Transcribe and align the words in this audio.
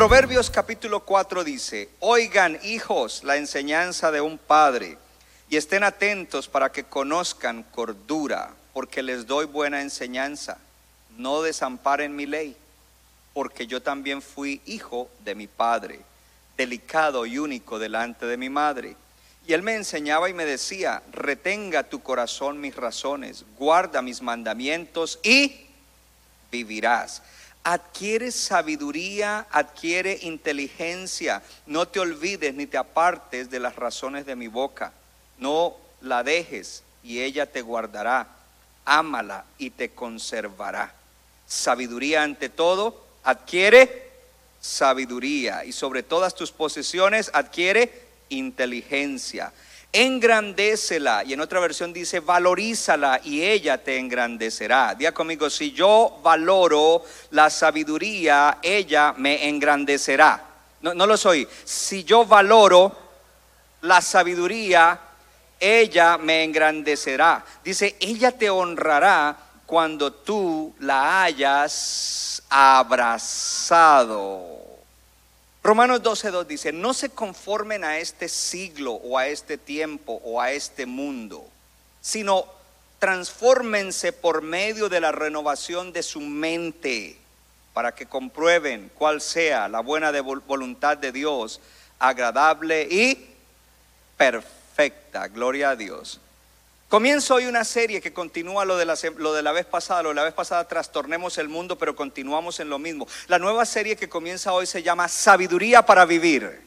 Proverbios 0.00 0.48
capítulo 0.48 1.00
4 1.00 1.44
dice, 1.44 1.90
oigan 2.00 2.58
hijos 2.64 3.22
la 3.22 3.36
enseñanza 3.36 4.10
de 4.10 4.22
un 4.22 4.38
padre 4.38 4.96
y 5.50 5.58
estén 5.58 5.84
atentos 5.84 6.48
para 6.48 6.72
que 6.72 6.84
conozcan 6.84 7.64
cordura, 7.64 8.54
porque 8.72 9.02
les 9.02 9.26
doy 9.26 9.44
buena 9.44 9.82
enseñanza. 9.82 10.56
No 11.18 11.42
desamparen 11.42 12.16
mi 12.16 12.24
ley, 12.24 12.56
porque 13.34 13.66
yo 13.66 13.82
también 13.82 14.22
fui 14.22 14.62
hijo 14.64 15.10
de 15.22 15.34
mi 15.34 15.46
padre, 15.46 16.00
delicado 16.56 17.26
y 17.26 17.38
único 17.38 17.78
delante 17.78 18.24
de 18.24 18.38
mi 18.38 18.48
madre. 18.48 18.96
Y 19.46 19.52
él 19.52 19.62
me 19.62 19.74
enseñaba 19.74 20.28
y 20.28 20.34
me 20.34 20.44
decía, 20.44 21.02
retenga 21.12 21.84
tu 21.84 22.02
corazón 22.02 22.60
mis 22.60 22.76
razones, 22.76 23.44
guarda 23.58 24.02
mis 24.02 24.22
mandamientos 24.22 25.18
y 25.22 25.66
vivirás. 26.50 27.22
Adquiere 27.62 28.30
sabiduría, 28.30 29.46
adquiere 29.50 30.18
inteligencia. 30.22 31.42
No 31.66 31.88
te 31.88 32.00
olvides 32.00 32.54
ni 32.54 32.66
te 32.66 32.78
apartes 32.78 33.50
de 33.50 33.60
las 33.60 33.76
razones 33.76 34.24
de 34.24 34.36
mi 34.36 34.48
boca. 34.48 34.92
No 35.38 35.76
la 36.00 36.22
dejes 36.22 36.82
y 37.02 37.20
ella 37.20 37.46
te 37.46 37.60
guardará. 37.60 38.28
Ámala 38.84 39.44
y 39.58 39.70
te 39.70 39.90
conservará. 39.90 40.94
Sabiduría 41.46 42.22
ante 42.22 42.48
todo, 42.48 43.04
adquiere 43.24 44.10
sabiduría. 44.60 45.64
Y 45.64 45.72
sobre 45.72 46.02
todas 46.02 46.34
tus 46.34 46.52
posesiones, 46.52 47.30
adquiere 47.34 48.09
inteligencia. 48.30 49.52
Engrandécela. 49.92 51.24
Y 51.24 51.32
en 51.32 51.40
otra 51.40 51.60
versión 51.60 51.92
dice, 51.92 52.20
valorízala 52.20 53.20
y 53.24 53.42
ella 53.42 53.82
te 53.82 53.98
engrandecerá. 53.98 54.94
Diga 54.94 55.12
conmigo, 55.12 55.50
si 55.50 55.72
yo 55.72 56.18
valoro 56.22 57.04
la 57.30 57.50
sabiduría, 57.50 58.58
ella 58.62 59.14
me 59.16 59.48
engrandecerá. 59.48 60.44
No, 60.82 60.94
no 60.94 61.06
lo 61.06 61.16
soy. 61.16 61.46
Si 61.64 62.04
yo 62.04 62.24
valoro 62.24 62.96
la 63.82 64.00
sabiduría, 64.00 64.98
ella 65.58 66.16
me 66.18 66.44
engrandecerá. 66.44 67.44
Dice, 67.62 67.96
ella 68.00 68.32
te 68.32 68.48
honrará 68.48 69.36
cuando 69.66 70.12
tú 70.12 70.74
la 70.80 71.22
hayas 71.22 72.42
abrazado. 72.48 73.90
Romanos 75.62 76.02
12.2 76.02 76.46
dice, 76.46 76.72
no 76.72 76.94
se 76.94 77.10
conformen 77.10 77.84
a 77.84 77.98
este 77.98 78.28
siglo 78.28 78.92
o 78.92 79.18
a 79.18 79.26
este 79.26 79.58
tiempo 79.58 80.20
o 80.24 80.40
a 80.40 80.52
este 80.52 80.86
mundo, 80.86 81.46
sino 82.00 82.46
transfórmense 82.98 84.12
por 84.12 84.42
medio 84.42 84.88
de 84.88 85.00
la 85.00 85.12
renovación 85.12 85.92
de 85.92 86.02
su 86.02 86.20
mente 86.20 87.18
para 87.74 87.94
que 87.94 88.06
comprueben 88.06 88.90
cuál 88.94 89.20
sea 89.20 89.68
la 89.68 89.80
buena 89.80 90.12
voluntad 90.22 90.96
de 90.96 91.12
Dios, 91.12 91.60
agradable 91.98 92.88
y 92.90 93.26
perfecta. 94.16 95.28
Gloria 95.28 95.70
a 95.70 95.76
Dios. 95.76 96.20
Comienzo 96.90 97.36
hoy 97.36 97.46
una 97.46 97.64
serie 97.64 98.00
que 98.00 98.12
continúa 98.12 98.64
lo 98.64 98.76
de, 98.76 98.84
la, 98.84 98.98
lo 99.18 99.32
de 99.32 99.42
la 99.42 99.52
vez 99.52 99.64
pasada. 99.64 100.02
Lo 100.02 100.08
de 100.08 100.16
la 100.16 100.24
vez 100.24 100.34
pasada 100.34 100.66
trastornemos 100.66 101.38
el 101.38 101.48
mundo, 101.48 101.78
pero 101.78 101.94
continuamos 101.94 102.58
en 102.58 102.68
lo 102.68 102.80
mismo. 102.80 103.06
La 103.28 103.38
nueva 103.38 103.64
serie 103.64 103.94
que 103.94 104.08
comienza 104.08 104.52
hoy 104.52 104.66
se 104.66 104.82
llama 104.82 105.06
Sabiduría 105.06 105.82
para 105.82 106.04
Vivir. 106.04 106.62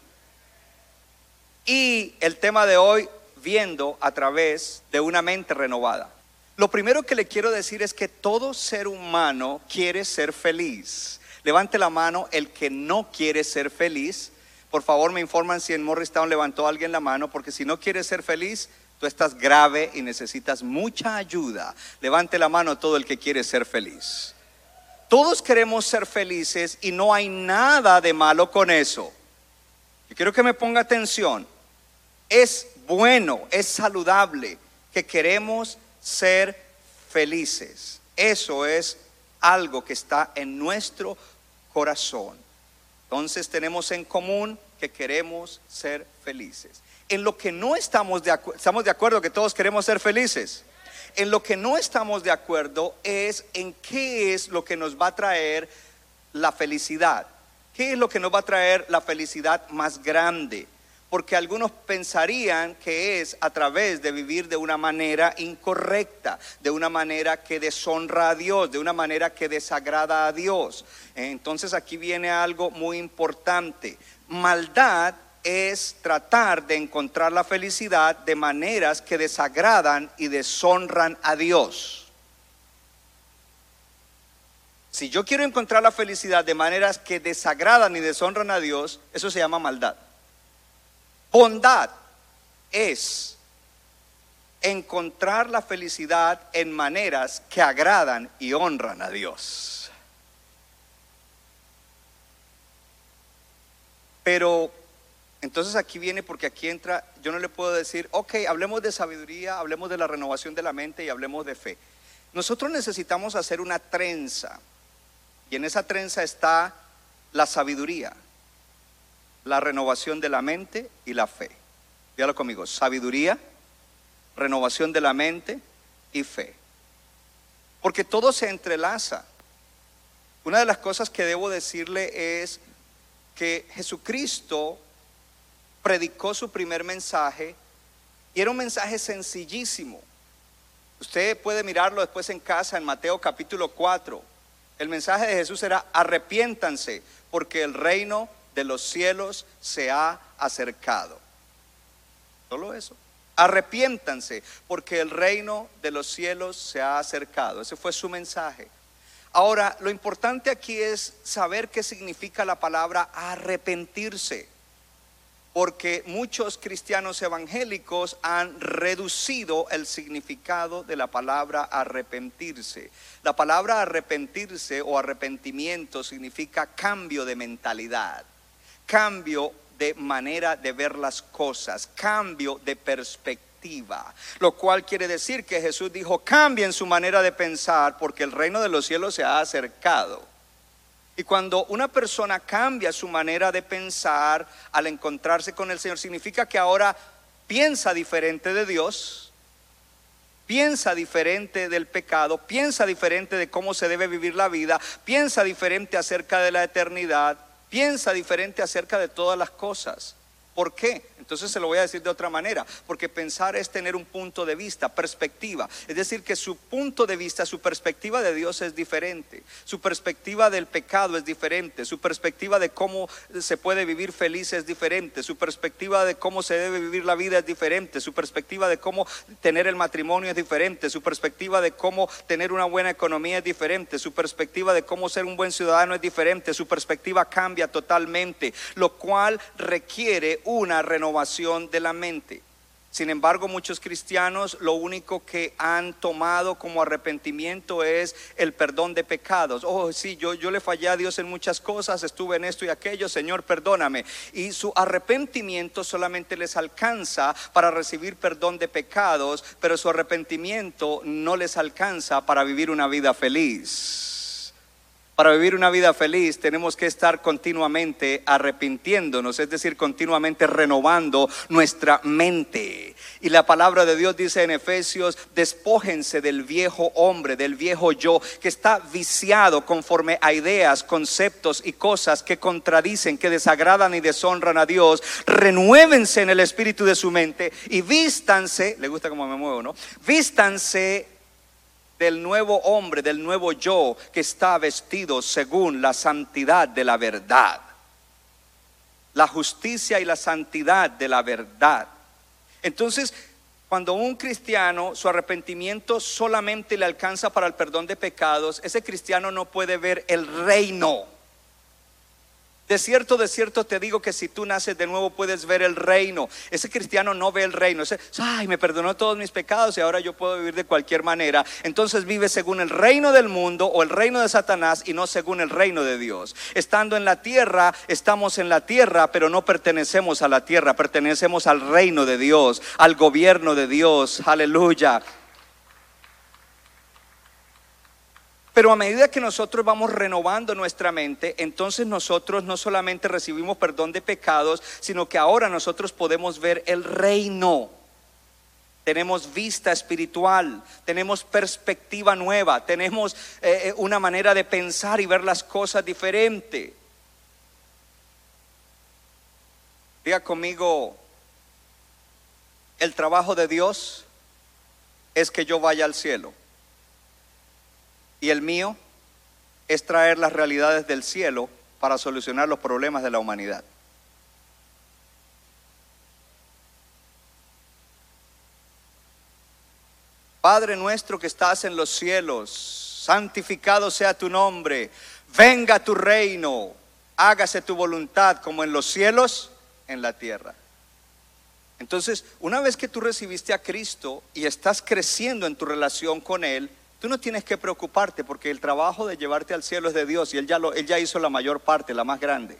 Y 1.65 2.15
el 2.21 2.37
tema 2.37 2.65
de 2.65 2.77
hoy, 2.77 3.09
viendo 3.43 3.97
a 3.99 4.13
través 4.13 4.83
de 4.93 5.01
una 5.01 5.21
mente 5.21 5.53
renovada. 5.53 6.09
Lo 6.55 6.69
primero 6.69 7.03
que 7.03 7.15
le 7.15 7.27
quiero 7.27 7.51
decir 7.51 7.83
es 7.83 7.93
que 7.93 8.07
todo 8.07 8.53
ser 8.53 8.87
humano 8.87 9.59
quiere 9.69 10.05
ser 10.05 10.31
feliz. 10.31 11.19
Levante 11.43 11.77
la 11.77 11.89
mano 11.89 12.29
el 12.31 12.49
que 12.49 12.69
no 12.69 13.11
quiere 13.11 13.43
ser 13.43 13.69
feliz. 13.69 14.31
Por 14.71 14.83
favor, 14.83 15.11
me 15.11 15.19
informan 15.19 15.59
si 15.59 15.73
en 15.73 15.83
Morristown 15.83 16.29
levantó 16.29 16.65
alguien 16.65 16.93
la 16.93 17.01
mano, 17.01 17.29
porque 17.29 17.51
si 17.51 17.65
no 17.65 17.77
quieres 17.77 18.07
ser 18.07 18.23
feliz, 18.23 18.69
tú 19.03 19.07
estás 19.07 19.37
grave 19.37 19.91
y 19.93 20.01
necesitas 20.01 20.63
mucha 20.63 21.17
ayuda. 21.17 21.75
Levante 21.99 22.39
la 22.39 22.47
mano 22.47 22.77
todo 22.77 22.95
el 22.95 23.03
que 23.03 23.19
quiere 23.19 23.43
ser 23.43 23.65
feliz. 23.65 24.33
Todos 25.09 25.41
queremos 25.41 25.85
ser 25.85 26.05
felices 26.05 26.77
y 26.79 26.93
no 26.93 27.13
hay 27.13 27.27
nada 27.27 27.99
de 27.99 28.13
malo 28.13 28.49
con 28.49 28.71
eso. 28.71 29.11
Yo 30.09 30.15
quiero 30.15 30.31
que 30.31 30.41
me 30.41 30.53
ponga 30.53 30.79
atención. 30.79 31.45
Es 32.29 32.67
bueno, 32.87 33.41
es 33.51 33.67
saludable 33.67 34.57
que 34.93 35.05
queremos 35.05 35.77
ser 35.99 36.57
felices. 37.09 37.99
Eso 38.15 38.65
es 38.65 38.95
algo 39.41 39.83
que 39.83 39.91
está 39.91 40.31
en 40.33 40.57
nuestro 40.57 41.17
corazón. 41.73 42.37
Entonces 43.03 43.49
tenemos 43.49 43.91
en 43.91 44.05
común 44.05 44.57
que 44.79 44.89
queremos 44.89 45.59
ser 45.67 46.07
felices. 46.23 46.82
En 47.09 47.23
lo 47.23 47.37
que 47.37 47.51
no 47.51 47.75
estamos 47.75 48.23
de 48.23 48.31
acuerdo, 48.31 48.57
estamos 48.57 48.83
de 48.83 48.91
acuerdo 48.91 49.21
que 49.21 49.29
todos 49.29 49.53
queremos 49.53 49.85
ser 49.85 49.99
felices. 49.99 50.63
En 51.15 51.29
lo 51.29 51.43
que 51.43 51.55
no 51.55 51.77
estamos 51.77 52.23
de 52.23 52.31
acuerdo 52.31 52.95
es 53.03 53.45
en 53.53 53.73
qué 53.73 54.33
es 54.33 54.47
lo 54.47 54.65
que 54.65 54.75
nos 54.75 54.99
va 54.99 55.07
a 55.07 55.15
traer 55.15 55.69
la 56.31 56.51
felicidad. 56.51 57.27
¿Qué 57.75 57.93
es 57.93 57.97
lo 57.97 58.09
que 58.09 58.19
nos 58.19 58.33
va 58.33 58.39
a 58.39 58.43
traer 58.43 58.85
la 58.89 59.01
felicidad 59.01 59.67
más 59.69 60.01
grande? 60.03 60.67
Porque 61.09 61.35
algunos 61.35 61.69
pensarían 61.69 62.73
que 62.75 63.21
es 63.21 63.37
a 63.39 63.51
través 63.51 64.01
de 64.01 64.11
vivir 64.11 64.47
de 64.47 64.57
una 64.57 64.77
manera 64.77 65.35
incorrecta, 65.37 66.39
de 66.61 66.71
una 66.71 66.89
manera 66.89 67.43
que 67.43 67.59
deshonra 67.59 68.29
a 68.29 68.35
Dios, 68.35 68.71
de 68.71 68.79
una 68.79 68.93
manera 68.93 69.31
que 69.31 69.49
desagrada 69.49 70.25
a 70.25 70.33
Dios. 70.33 70.85
Entonces 71.15 71.75
aquí 71.75 71.97
viene 71.97 72.31
algo 72.31 72.71
muy 72.71 72.97
importante. 72.97 73.97
Maldad 74.27 75.13
es 75.43 75.97
tratar 76.01 76.65
de 76.65 76.75
encontrar 76.75 77.31
la 77.31 77.43
felicidad 77.43 78.15
de 78.15 78.35
maneras 78.35 79.01
que 79.01 79.17
desagradan 79.17 80.09
y 80.17 80.29
deshonran 80.29 81.17
a 81.21 81.35
Dios. 81.35 82.07
Si 84.91 85.09
yo 85.09 85.25
quiero 85.25 85.43
encontrar 85.43 85.83
la 85.83 85.91
felicidad 85.91 86.45
de 86.45 86.53
maneras 86.53 86.97
que 86.97 87.19
desagradan 87.19 87.95
y 87.95 87.99
deshonran 87.99 88.51
a 88.51 88.59
Dios, 88.59 88.99
eso 89.11 89.31
se 89.31 89.39
llama 89.39 89.59
maldad. 89.59 89.95
Bondad 91.31 91.89
es 92.71 93.37
encontrar 94.61 95.49
la 95.49 95.61
felicidad 95.61 96.39
en 96.53 96.71
maneras 96.71 97.41
que 97.49 97.61
agradan 97.61 98.29
y 98.39 98.53
honran 98.53 99.01
a 99.01 99.09
Dios. 99.09 99.91
Pero 104.23 104.71
entonces 105.43 105.75
aquí 105.75 105.99
viene 105.99 106.23
porque 106.23 106.45
aquí 106.45 106.69
entra, 106.69 107.05
yo 107.21 107.33
no 107.33 107.37
le 107.37 107.49
puedo 107.49 107.73
decir, 107.73 108.07
ok, 108.11 108.35
hablemos 108.47 108.81
de 108.81 108.93
sabiduría, 108.93 109.59
hablemos 109.59 109.89
de 109.89 109.97
la 109.97 110.07
renovación 110.07 110.55
de 110.55 110.61
la 110.61 110.71
mente 110.71 111.03
y 111.03 111.09
hablemos 111.09 111.45
de 111.45 111.53
fe. 111.53 111.77
Nosotros 112.31 112.71
necesitamos 112.71 113.35
hacer 113.35 113.59
una 113.59 113.77
trenza 113.77 114.61
y 115.49 115.57
en 115.57 115.65
esa 115.65 115.85
trenza 115.85 116.23
está 116.23 116.73
la 117.33 117.45
sabiduría, 117.45 118.13
la 119.43 119.59
renovación 119.59 120.21
de 120.21 120.29
la 120.29 120.41
mente 120.41 120.89
y 121.05 121.13
la 121.13 121.27
fe. 121.27 121.51
Dígalo 122.15 122.35
conmigo, 122.35 122.65
sabiduría, 122.65 123.37
renovación 124.37 124.93
de 124.93 125.01
la 125.01 125.13
mente 125.13 125.59
y 126.13 126.23
fe. 126.23 126.55
Porque 127.81 128.05
todo 128.05 128.31
se 128.31 128.47
entrelaza. 128.47 129.25
Una 130.45 130.59
de 130.59 130.65
las 130.65 130.77
cosas 130.77 131.09
que 131.09 131.25
debo 131.25 131.49
decirle 131.49 132.41
es 132.41 132.61
que 133.35 133.67
Jesucristo 133.73 134.79
predicó 135.83 136.33
su 136.33 136.49
primer 136.49 136.83
mensaje 136.83 137.55
y 138.33 138.41
era 138.41 138.49
un 138.49 138.57
mensaje 138.57 138.97
sencillísimo. 138.97 140.01
Usted 140.99 141.37
puede 141.39 141.63
mirarlo 141.63 142.01
después 142.01 142.29
en 142.29 142.39
casa 142.39 142.77
en 142.77 142.85
Mateo 142.85 143.19
capítulo 143.19 143.69
4. 143.69 144.23
El 144.79 144.89
mensaje 144.89 145.27
de 145.27 145.35
Jesús 145.35 145.61
era 145.61 145.85
arrepiéntanse 145.91 147.03
porque 147.29 147.61
el 147.61 147.73
reino 147.73 148.29
de 148.55 148.63
los 148.63 148.81
cielos 148.81 149.45
se 149.61 149.91
ha 149.91 150.19
acercado. 150.37 151.19
Solo 152.49 152.73
eso. 152.73 152.95
Arrepiéntanse, 153.35 154.43
porque 154.67 154.99
el 154.99 155.09
reino 155.09 155.67
de 155.81 155.89
los 155.89 156.05
cielos 156.05 156.55
se 156.55 156.81
ha 156.81 156.99
acercado. 156.99 157.61
Ese 157.61 157.75
fue 157.75 157.91
su 157.91 158.07
mensaje. 158.07 158.67
Ahora, 159.31 159.75
lo 159.79 159.89
importante 159.89 160.51
aquí 160.51 160.79
es 160.79 161.15
saber 161.23 161.69
qué 161.69 161.81
significa 161.81 162.45
la 162.45 162.59
palabra 162.59 163.09
arrepentirse 163.11 164.52
porque 165.53 166.03
muchos 166.07 166.57
cristianos 166.57 167.21
evangélicos 167.21 168.17
han 168.23 168.59
reducido 168.59 169.67
el 169.69 169.85
significado 169.85 170.83
de 170.83 170.95
la 170.95 171.05
palabra 171.07 171.61
arrepentirse. 171.63 172.89
La 173.21 173.35
palabra 173.35 173.81
arrepentirse 173.81 174.81
o 174.81 174.97
arrepentimiento 174.97 176.03
significa 176.03 176.65
cambio 176.65 177.23
de 177.23 177.35
mentalidad, 177.35 178.25
cambio 178.87 179.53
de 179.77 179.93
manera 179.93 180.55
de 180.55 180.71
ver 180.71 180.97
las 180.97 181.21
cosas, 181.21 181.87
cambio 181.93 182.59
de 182.65 182.75
perspectiva, 182.75 184.11
lo 184.39 184.53
cual 184.53 184.83
quiere 184.83 185.07
decir 185.07 185.45
que 185.45 185.61
Jesús 185.61 185.93
dijo, 185.93 186.19
cambien 186.19 186.73
su 186.73 186.87
manera 186.87 187.21
de 187.21 187.31
pensar 187.31 187.97
porque 187.99 188.23
el 188.23 188.31
reino 188.31 188.59
de 188.59 188.69
los 188.69 188.87
cielos 188.87 189.13
se 189.13 189.23
ha 189.23 189.39
acercado. 189.39 190.32
Y 191.15 191.23
cuando 191.23 191.65
una 191.65 191.87
persona 191.87 192.39
cambia 192.39 192.91
su 192.91 193.07
manera 193.07 193.51
de 193.51 193.61
pensar 193.61 194.47
al 194.71 194.87
encontrarse 194.87 195.53
con 195.53 195.69
el 195.69 195.79
Señor, 195.79 195.99
significa 195.99 196.47
que 196.47 196.57
ahora 196.57 196.95
piensa 197.45 197.93
diferente 197.93 198.53
de 198.53 198.65
Dios, 198.65 199.31
piensa 200.47 200.95
diferente 200.95 201.69
del 201.69 201.85
pecado, 201.85 202.39
piensa 202.39 202.85
diferente 202.85 203.35
de 203.35 203.49
cómo 203.49 203.73
se 203.75 203.87
debe 203.87 204.07
vivir 204.07 204.35
la 204.35 204.49
vida, 204.49 204.79
piensa 205.05 205.43
diferente 205.43 205.97
acerca 205.97 206.39
de 206.39 206.51
la 206.51 206.63
eternidad, 206.63 207.37
piensa 207.69 208.11
diferente 208.11 208.61
acerca 208.61 208.97
de 208.97 209.07
todas 209.07 209.37
las 209.37 209.51
cosas. 209.51 210.15
¿Por 210.55 210.73
qué? 210.73 211.05
Entonces 211.23 211.51
se 211.51 211.61
lo 211.61 211.67
voy 211.67 211.77
a 211.77 211.83
decir 211.83 212.01
de 212.01 212.09
otra 212.09 212.29
manera, 212.29 212.65
porque 212.85 213.07
pensar 213.07 213.55
es 213.55 213.69
tener 213.69 213.95
un 213.95 214.03
punto 214.03 214.45
de 214.45 214.55
vista, 214.55 214.89
perspectiva. 214.89 215.69
Es 215.87 215.95
decir, 215.95 216.21
que 216.21 216.35
su 216.35 216.57
punto 216.57 217.05
de 217.05 217.15
vista, 217.15 217.45
su 217.45 217.61
perspectiva 217.61 218.21
de 218.21 218.35
Dios 218.35 218.61
es 218.61 218.75
diferente, 218.75 219.41
su 219.63 219.79
perspectiva 219.79 220.49
del 220.49 220.67
pecado 220.67 221.17
es 221.17 221.23
diferente, 221.23 221.85
su 221.85 221.99
perspectiva 221.99 222.59
de 222.59 222.71
cómo 222.71 223.07
se 223.39 223.55
puede 223.55 223.85
vivir 223.85 224.11
feliz 224.11 224.51
es 224.51 224.65
diferente, 224.65 225.23
su 225.23 225.37
perspectiva 225.37 226.03
de 226.03 226.15
cómo 226.15 226.43
se 226.43 226.55
debe 226.55 226.81
vivir 226.81 227.05
la 227.05 227.15
vida 227.15 227.37
es 227.37 227.45
diferente, 227.45 228.01
su 228.01 228.11
perspectiva 228.11 228.67
de 228.67 228.77
cómo 228.77 229.07
tener 229.39 229.65
el 229.67 229.77
matrimonio 229.77 230.29
es 230.29 230.35
diferente, 230.35 230.89
su 230.89 231.01
perspectiva 231.01 231.61
de 231.61 231.71
cómo 231.71 232.09
tener 232.27 232.51
una 232.51 232.65
buena 232.65 232.89
economía 232.89 233.37
es 233.37 233.45
diferente, 233.45 233.97
su 233.97 234.11
perspectiva 234.11 234.73
de 234.73 234.83
cómo 234.83 235.07
ser 235.07 235.23
un 235.23 235.37
buen 235.37 235.53
ciudadano 235.53 235.95
es 235.95 236.01
diferente, 236.01 236.53
su 236.53 236.67
perspectiva 236.67 237.29
cambia 237.29 237.71
totalmente, 237.71 238.53
lo 238.75 238.97
cual 238.97 239.39
requiere 239.57 240.41
una 240.43 240.81
renovación 240.81 241.12
de 241.71 241.79
la 241.79 241.93
mente. 241.93 242.41
Sin 242.93 243.09
embargo, 243.09 243.47
muchos 243.47 243.79
cristianos 243.79 244.55
lo 244.59 244.73
único 244.73 245.25
que 245.25 245.55
han 245.57 245.93
tomado 245.93 246.59
como 246.59 246.79
arrepentimiento 246.79 247.83
es 247.83 248.15
el 248.35 248.53
perdón 248.53 248.93
de 248.93 249.03
pecados. 249.03 249.63
Oh, 249.65 249.91
sí, 249.91 250.15
yo, 250.15 250.35
yo 250.35 250.51
le 250.51 250.59
fallé 250.59 250.89
a 250.89 250.95
Dios 250.95 251.17
en 251.17 251.27
muchas 251.27 251.59
cosas, 251.59 252.03
estuve 252.03 252.35
en 252.35 252.43
esto 252.43 252.65
y 252.65 252.69
aquello, 252.69 253.09
Señor, 253.09 253.41
perdóname. 253.41 254.05
Y 254.33 254.51
su 254.51 254.71
arrepentimiento 254.75 255.83
solamente 255.83 256.37
les 256.37 256.55
alcanza 256.55 257.35
para 257.51 257.71
recibir 257.71 258.15
perdón 258.15 258.59
de 258.59 258.67
pecados, 258.67 259.43
pero 259.59 259.75
su 259.75 259.89
arrepentimiento 259.89 261.01
no 261.03 261.35
les 261.35 261.57
alcanza 261.57 262.23
para 262.27 262.43
vivir 262.43 262.69
una 262.69 262.87
vida 262.87 263.15
feliz. 263.15 264.12
Para 265.15 265.31
vivir 265.31 265.53
una 265.53 265.69
vida 265.69 265.93
feliz 265.93 266.39
tenemos 266.39 266.75
que 266.75 266.87
estar 266.87 267.21
continuamente 267.21 268.23
arrepintiéndonos, 268.25 269.39
es 269.39 269.47
decir, 269.47 269.77
continuamente 269.77 270.47
renovando 270.47 271.29
nuestra 271.49 272.01
mente. 272.03 272.95
Y 273.21 273.29
la 273.29 273.45
palabra 273.45 273.85
de 273.85 273.95
Dios 273.95 274.17
dice 274.17 274.41
en 274.41 274.49
Efesios, 274.49 275.19
despójense 275.35 276.19
del 276.19 276.41
viejo 276.41 276.91
hombre, 276.95 277.35
del 277.35 277.53
viejo 277.53 277.91
yo, 277.91 278.23
que 278.41 278.47
está 278.47 278.79
viciado 278.79 279.67
conforme 279.67 280.17
a 280.19 280.33
ideas, 280.33 280.83
conceptos 280.83 281.61
y 281.63 281.73
cosas 281.73 282.23
que 282.23 282.39
contradicen, 282.39 283.19
que 283.19 283.29
desagradan 283.29 283.93
y 283.93 283.99
deshonran 283.99 284.57
a 284.57 284.65
Dios. 284.65 285.03
Renuévense 285.27 286.23
en 286.23 286.31
el 286.31 286.39
espíritu 286.39 286.85
de 286.85 286.95
su 286.95 287.11
mente 287.11 287.53
y 287.69 287.81
vístanse, 287.81 288.77
le 288.79 288.87
gusta 288.87 289.09
cómo 289.09 289.27
me 289.27 289.35
muevo, 289.35 289.61
¿no? 289.61 289.75
Vístanse 290.07 291.12
del 292.03 292.21
nuevo 292.21 292.57
hombre, 292.57 293.01
del 293.01 293.23
nuevo 293.23 293.53
yo 293.53 293.95
que 294.11 294.19
está 294.19 294.57
vestido 294.57 295.21
según 295.21 295.81
la 295.81 295.93
santidad 295.93 296.67
de 296.67 296.83
la 296.83 296.97
verdad. 296.97 297.61
La 299.13 299.27
justicia 299.27 300.01
y 300.01 300.05
la 300.05 300.17
santidad 300.17 300.89
de 300.89 301.07
la 301.07 301.21
verdad. 301.21 301.87
Entonces, 302.61 303.13
cuando 303.69 303.93
un 303.93 304.17
cristiano 304.17 304.95
su 304.95 305.07
arrepentimiento 305.07 306.01
solamente 306.01 306.77
le 306.77 306.85
alcanza 306.85 307.29
para 307.31 307.47
el 307.47 307.53
perdón 307.53 307.87
de 307.87 307.95
pecados, 307.95 308.59
ese 308.65 308.83
cristiano 308.83 309.31
no 309.31 309.45
puede 309.45 309.77
ver 309.77 310.03
el 310.09 310.27
reino 310.45 311.12
de 312.67 312.77
cierto, 312.79 313.17
de 313.17 313.27
cierto 313.27 313.65
te 313.65 313.79
digo 313.79 314.01
que 314.01 314.13
si 314.13 314.29
tú 314.29 314.45
naces 314.45 314.77
de 314.77 314.87
nuevo 314.87 315.09
puedes 315.09 315.45
ver 315.45 315.61
el 315.61 315.75
reino. 315.75 316.29
Ese 316.49 316.69
cristiano 316.69 317.13
no 317.13 317.31
ve 317.31 317.43
el 317.43 317.51
reino. 317.51 317.83
Ese, 317.83 317.99
ay, 318.19 318.47
me 318.47 318.57
perdonó 318.57 318.95
todos 318.95 319.17
mis 319.17 319.31
pecados 319.31 319.77
y 319.77 319.81
ahora 319.81 319.99
yo 319.99 320.13
puedo 320.13 320.37
vivir 320.37 320.55
de 320.55 320.63
cualquier 320.63 321.03
manera. 321.03 321.45
Entonces 321.63 322.05
vive 322.05 322.29
según 322.29 322.61
el 322.61 322.69
reino 322.69 323.11
del 323.11 323.27
mundo 323.27 323.67
o 323.67 323.83
el 323.83 323.89
reino 323.89 324.21
de 324.21 324.29
Satanás 324.29 324.83
y 324.85 324.93
no 324.93 325.07
según 325.07 325.41
el 325.41 325.49
reino 325.49 325.83
de 325.83 325.97
Dios. 325.97 326.35
Estando 326.53 326.95
en 326.95 327.03
la 327.03 327.21
tierra, 327.21 327.75
estamos 327.87 328.37
en 328.37 328.47
la 328.47 328.65
tierra, 328.65 329.11
pero 329.11 329.29
no 329.29 329.43
pertenecemos 329.43 330.21
a 330.21 330.29
la 330.29 330.45
tierra, 330.45 330.75
pertenecemos 330.75 331.47
al 331.47 331.61
reino 331.61 332.05
de 332.05 332.17
Dios, 332.17 332.61
al 332.77 332.95
gobierno 332.95 333.55
de 333.55 333.67
Dios. 333.67 334.21
Aleluya. 334.25 335.01
Pero 338.53 338.71
a 338.71 338.75
medida 338.75 339.09
que 339.09 339.19
nosotros 339.19 339.65
vamos 339.65 339.91
renovando 339.91 340.53
nuestra 340.53 340.91
mente, 340.91 341.33
entonces 341.39 341.87
nosotros 341.87 342.43
no 342.43 342.55
solamente 342.55 343.07
recibimos 343.07 343.57
perdón 343.57 343.91
de 343.91 344.01
pecados, 344.01 344.61
sino 344.79 345.09
que 345.09 345.17
ahora 345.17 345.49
nosotros 345.49 345.91
podemos 345.91 346.39
ver 346.39 346.63
el 346.67 346.83
reino. 346.83 347.71
Tenemos 348.83 349.33
vista 349.33 349.71
espiritual, 349.71 350.61
tenemos 350.85 351.23
perspectiva 351.23 352.15
nueva, 352.15 352.63
tenemos 352.63 353.15
eh, 353.41 353.69
eh, 353.69 353.73
una 353.77 353.97
manera 353.97 354.35
de 354.35 354.43
pensar 354.43 355.01
y 355.01 355.07
ver 355.07 355.23
las 355.23 355.43
cosas 355.43 355.83
diferente. 355.83 356.75
Diga 360.05 360.19
conmigo, 360.19 360.95
el 362.77 362.93
trabajo 362.93 363.33
de 363.33 363.47
Dios 363.47 364.05
es 365.15 365.31
que 365.31 365.45
yo 365.45 365.59
vaya 365.59 365.85
al 365.85 365.95
cielo 365.95 366.33
y 368.23 368.29
el 368.29 368.41
mío 368.41 368.77
es 369.67 369.85
traer 369.85 370.17
las 370.17 370.31
realidades 370.31 370.87
del 370.87 371.03
cielo 371.03 371.49
para 371.81 371.97
solucionar 371.97 372.47
los 372.47 372.57
problemas 372.57 373.03
de 373.03 373.11
la 373.11 373.19
humanidad. 373.19 373.65
Padre 380.39 380.77
nuestro 380.77 381.19
que 381.19 381.27
estás 381.27 381.65
en 381.65 381.75
los 381.75 381.89
cielos, 381.89 383.01
santificado 383.03 383.91
sea 383.91 384.13
tu 384.13 384.29
nombre, 384.29 384.89
venga 385.35 385.83
tu 385.83 385.93
reino, 385.93 386.71
hágase 387.17 387.61
tu 387.61 387.75
voluntad 387.75 388.37
como 388.37 388.63
en 388.63 388.71
los 388.71 388.85
cielos, 388.85 389.51
en 389.85 390.01
la 390.01 390.13
tierra. 390.13 390.55
Entonces, 391.77 392.23
una 392.39 392.61
vez 392.61 392.77
que 392.77 392.87
tú 392.87 393.01
recibiste 393.01 393.51
a 393.51 393.61
Cristo 393.61 394.23
y 394.33 394.45
estás 394.45 394.81
creciendo 394.81 395.45
en 395.45 395.57
tu 395.57 395.65
relación 395.65 396.21
con 396.21 396.45
Él, 396.45 396.69
Tú 397.03 397.09
no 397.09 397.19
tienes 397.19 397.43
que 397.43 397.57
preocuparte 397.57 398.23
porque 398.23 398.49
el 398.49 398.61
trabajo 398.61 399.05
de 399.05 399.17
llevarte 399.17 399.53
al 399.53 399.61
cielo 399.61 399.89
es 399.89 399.93
de 399.93 400.05
Dios 400.05 400.33
y 400.33 400.37
Él 400.37 400.47
ya, 400.47 400.57
él 400.73 400.85
ya 400.85 400.99
hizo 400.99 401.19
la 401.19 401.27
mayor 401.27 401.59
parte, 401.59 401.93
la 401.93 402.05
más 402.05 402.17
grande. 402.17 402.57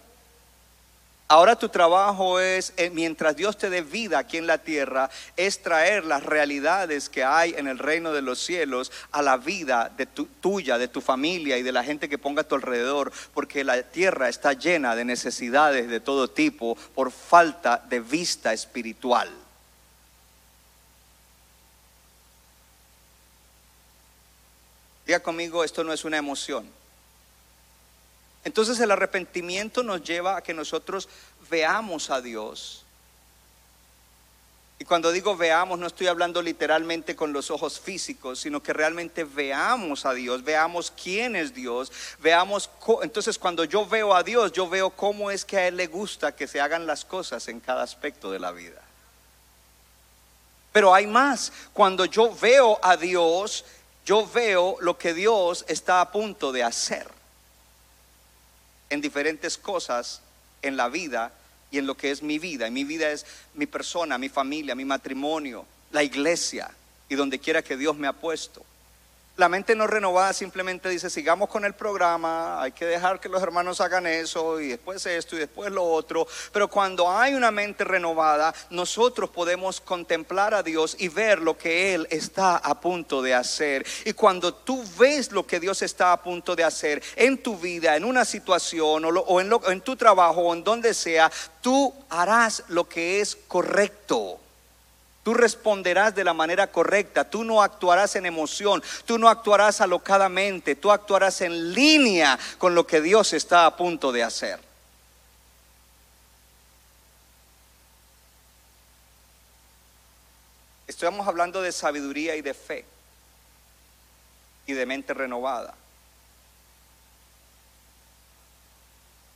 Ahora 1.29 1.55
tu 1.55 1.69
trabajo 1.69 2.41
es, 2.41 2.73
eh, 2.75 2.89
mientras 2.89 3.38
Dios 3.38 3.57
te 3.57 3.69
dé 3.69 3.83
vida 3.83 4.19
aquí 4.19 4.35
en 4.35 4.45
la 4.45 4.57
tierra, 4.57 5.09
es 5.38 5.63
traer 5.63 6.03
las 6.03 6.23
realidades 6.23 7.07
que 7.07 7.23
hay 7.23 7.55
en 7.55 7.69
el 7.69 7.79
reino 7.79 8.12
de 8.12 8.21
los 8.21 8.38
cielos 8.38 8.91
a 9.13 9.21
la 9.21 9.38
vida 9.38 9.89
de 9.95 10.07
tu, 10.07 10.25
tuya, 10.25 10.77
de 10.77 10.89
tu 10.89 11.00
familia 11.00 11.57
y 11.57 11.63
de 11.63 11.71
la 11.71 11.85
gente 11.85 12.09
que 12.09 12.17
ponga 12.17 12.41
a 12.41 12.47
tu 12.47 12.55
alrededor, 12.55 13.13
porque 13.33 13.63
la 13.63 13.81
tierra 13.81 14.27
está 14.27 14.51
llena 14.51 14.93
de 14.97 15.05
necesidades 15.05 15.88
de 15.88 16.01
todo 16.01 16.29
tipo 16.29 16.75
por 16.93 17.13
falta 17.13 17.81
de 17.88 18.01
vista 18.01 18.51
espiritual. 18.51 19.42
Diga 25.05 25.19
conmigo, 25.19 25.63
esto 25.63 25.83
no 25.83 25.93
es 25.93 26.05
una 26.05 26.17
emoción. 26.17 26.69
Entonces 28.45 28.79
el 28.79 28.91
arrepentimiento 28.91 29.83
nos 29.83 30.03
lleva 30.03 30.38
a 30.38 30.43
que 30.43 30.53
nosotros 30.53 31.07
veamos 31.50 32.10
a 32.10 32.22
Dios. 32.22 32.83
Y 34.79 34.86
cuando 34.86 35.13
digo 35.13 35.38
veamos, 35.38 35.79
no 35.79 35.88
estoy 35.88 36.07
hablando 36.07 36.41
literalmente 36.41 37.15
con 37.15 37.31
los 37.31 37.51
ojos 37.51 37.79
físicos, 37.79 38.39
sino 38.39 38.62
que 38.62 38.74
realmente 38.74 39.24
veamos 39.24 40.05
a 40.05 40.13
Dios, 40.13 40.43
veamos 40.43 40.91
quién 40.91 41.38
es 41.38 41.53
Dios, 41.53 41.89
veamos, 42.19 42.69
entonces 43.01 43.39
cuando 43.39 43.63
yo 43.63 43.86
veo 43.86 44.13
a 44.13 44.24
Dios, 44.24 44.51
yo 44.51 44.67
veo 44.67 44.89
cómo 44.89 45.31
es 45.31 45.45
que 45.45 45.57
a 45.57 45.67
Él 45.67 45.77
le 45.77 45.88
gusta 45.88 46.36
que 46.36 46.48
se 46.48 46.60
hagan 46.60 46.86
las 46.86 47.05
cosas 47.05 47.48
en 47.48 47.62
cada 47.62 47.83
aspecto 47.83 48.29
de 48.29 48.39
la 48.39 48.51
vida. 48.51 48.81
Pero 50.74 50.93
hay 50.93 51.07
más. 51.07 51.53
Cuando 51.72 52.03
yo 52.03 52.36
veo 52.36 52.79
a 52.81 52.98
Dios, 52.98 53.63
yo 54.05 54.27
veo 54.27 54.77
lo 54.81 54.98
que 54.98 55.13
Dios 55.13 55.65
está 55.67 56.01
a 56.01 56.12
punto 56.12 56.51
de 56.51 56.63
hacer 56.63 57.07
en 58.89 59.01
diferentes 59.01 59.57
cosas 59.57 60.22
en 60.62 60.77
la 60.77 60.89
vida 60.89 61.31
y 61.72 61.77
en 61.77 61.88
lo 61.88 61.95
que 61.95 62.12
es 62.12 62.22
mi 62.22 62.38
vida. 62.38 62.67
Y 62.67 62.72
mi 62.72 62.83
vida 62.83 63.10
es 63.10 63.25
mi 63.53 63.65
persona, 63.65 64.17
mi 64.17 64.29
familia, 64.29 64.75
mi 64.75 64.86
matrimonio, 64.86 65.65
la 65.91 66.03
iglesia 66.03 66.69
y 67.10 67.15
donde 67.15 67.39
quiera 67.39 67.63
que 67.63 67.77
Dios 67.77 67.95
me 67.95 68.07
ha 68.07 68.13
puesto. 68.13 68.65
La 69.35 69.49
mente 69.49 69.75
no 69.75 69.87
renovada 69.87 70.31
simplemente 70.31 70.89
dice, 70.89 71.09
sigamos 71.09 71.49
con 71.49 71.65
el 71.65 71.73
programa, 71.73 72.61
hay 72.61 72.71
que 72.71 72.85
dejar 72.85 73.19
que 73.19 73.29
los 73.29 73.41
hermanos 73.41 73.81
hagan 73.81 74.05
eso 74.05 74.59
y 74.59 74.67
después 74.67 75.03
esto 75.07 75.35
y 75.35 75.39
después 75.39 75.71
lo 75.71 75.83
otro. 75.83 76.27
Pero 76.51 76.67
cuando 76.67 77.09
hay 77.09 77.33
una 77.33 77.49
mente 77.49 77.83
renovada, 77.83 78.53
nosotros 78.69 79.31
podemos 79.31 79.81
contemplar 79.81 80.53
a 80.53 80.61
Dios 80.61 80.95
y 80.99 81.07
ver 81.07 81.39
lo 81.39 81.57
que 81.57 81.95
Él 81.95 82.07
está 82.11 82.57
a 82.57 82.79
punto 82.79 83.23
de 83.23 83.33
hacer. 83.33 83.83
Y 84.05 84.13
cuando 84.13 84.53
tú 84.53 84.83
ves 84.99 85.31
lo 85.31 85.47
que 85.47 85.59
Dios 85.59 85.81
está 85.81 86.11
a 86.11 86.21
punto 86.21 86.55
de 86.55 86.63
hacer 86.63 87.01
en 87.15 87.41
tu 87.41 87.57
vida, 87.57 87.95
en 87.95 88.05
una 88.05 88.25
situación 88.25 89.03
o, 89.03 89.41
en, 89.41 89.51
en 89.67 89.81
tu 89.81 89.95
trabajo 89.95 90.41
o 90.41 90.53
en 90.53 90.63
donde 90.63 90.93
sea, 90.93 91.31
tú 91.59 91.91
harás 92.11 92.65
lo 92.67 92.87
que 92.87 93.19
es 93.19 93.35
correcto. 93.47 94.42
Tú 95.24 95.34
responderás 95.34 96.13
de 96.13 96.25
la 96.25 96.34
manera 96.34 96.68
correcta, 96.68 97.30
tú 97.30 97.46
no 97.46 97.62
actuarás 97.62 98.18
en 98.18 98.25
emoción, 98.25 98.84
tú 99.06 99.18
no 99.18 99.30
actuarás 99.30 99.80
alocadamente, 99.80 100.75
tú 100.75 100.92
actuarás 100.92 101.39
en 101.39 101.74
línea 101.74 102.38
con 102.58 102.75
lo 102.75 102.86
que 102.86 103.00
Dios 103.00 103.32
está 103.32 103.65
a 103.65 103.77
punto 103.77 104.12
de 104.12 104.24
hacer. 104.24 104.60
Estamos 110.88 111.25
hablando 111.25 111.62
de 111.62 111.72
sabiduría 111.72 112.36
y 112.36 112.42
de 112.42 112.53
fe 112.53 112.86
y 114.68 114.74
de 114.74 114.86
mente 114.86 115.13
renovada. 115.13 115.74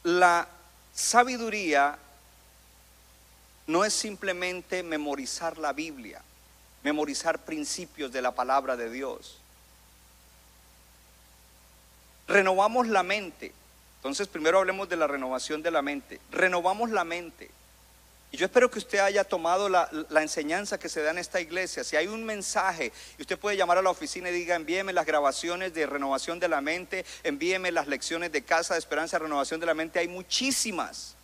La 0.03 0.47
sabiduría 0.93 1.97
no 3.67 3.83
es 3.83 3.93
simplemente 3.93 4.81
memorizar 4.81 5.57
la 5.57 5.73
Biblia, 5.73 6.21
memorizar 6.83 7.43
principios 7.43 8.11
de 8.11 8.21
la 8.21 8.33
palabra 8.33 8.77
de 8.77 8.89
Dios. 8.89 9.37
Renovamos 12.27 12.87
la 12.87 13.03
mente. 13.03 13.51
Entonces, 13.97 14.27
primero 14.27 14.59
hablemos 14.59 14.87
de 14.87 14.95
la 14.95 15.07
renovación 15.07 15.61
de 15.61 15.71
la 15.71 15.81
mente. 15.81 16.19
Renovamos 16.31 16.89
la 16.91 17.03
mente. 17.03 17.49
Y 18.31 18.37
yo 18.37 18.45
espero 18.45 18.69
que 18.71 18.79
usted 18.79 18.99
haya 18.99 19.23
tomado 19.23 19.67
la, 19.67 19.89
enseñanza 20.21 20.77
que 20.77 20.89
se 20.89 21.01
da 21.01 21.11
en 21.11 21.17
esta 21.17 21.41
iglesia. 21.41 21.83
Si 21.83 21.95
hay 21.95 22.07
un 22.07 22.25
mensaje, 22.25 22.91
y 23.17 23.21
usted 23.21 23.37
puede 23.39 23.57
llamar 23.57 23.77
a 23.77 23.81
la 23.81 23.89
oficina 23.89 24.29
y 24.29 24.33
diga, 24.33 24.55
envíeme 24.55 24.93
las 24.93 25.05
grabaciones 25.05 25.73
de 25.73 25.85
renovación 25.85 26.39
de 26.39 26.47
la 26.47 26.61
mente, 26.61 27.05
envíeme 27.23 27.71
las 27.71 27.87
lecciones 27.87 28.31
de 28.31 28.43
casa 28.43 28.73
de 28.73 28.79
esperanza, 28.79 29.19
renovación 29.19 29.59
de 29.59 29.65
la 29.65 29.73
mente. 29.73 29.99
Hay 29.99 30.07
muchísimas. 30.07 31.16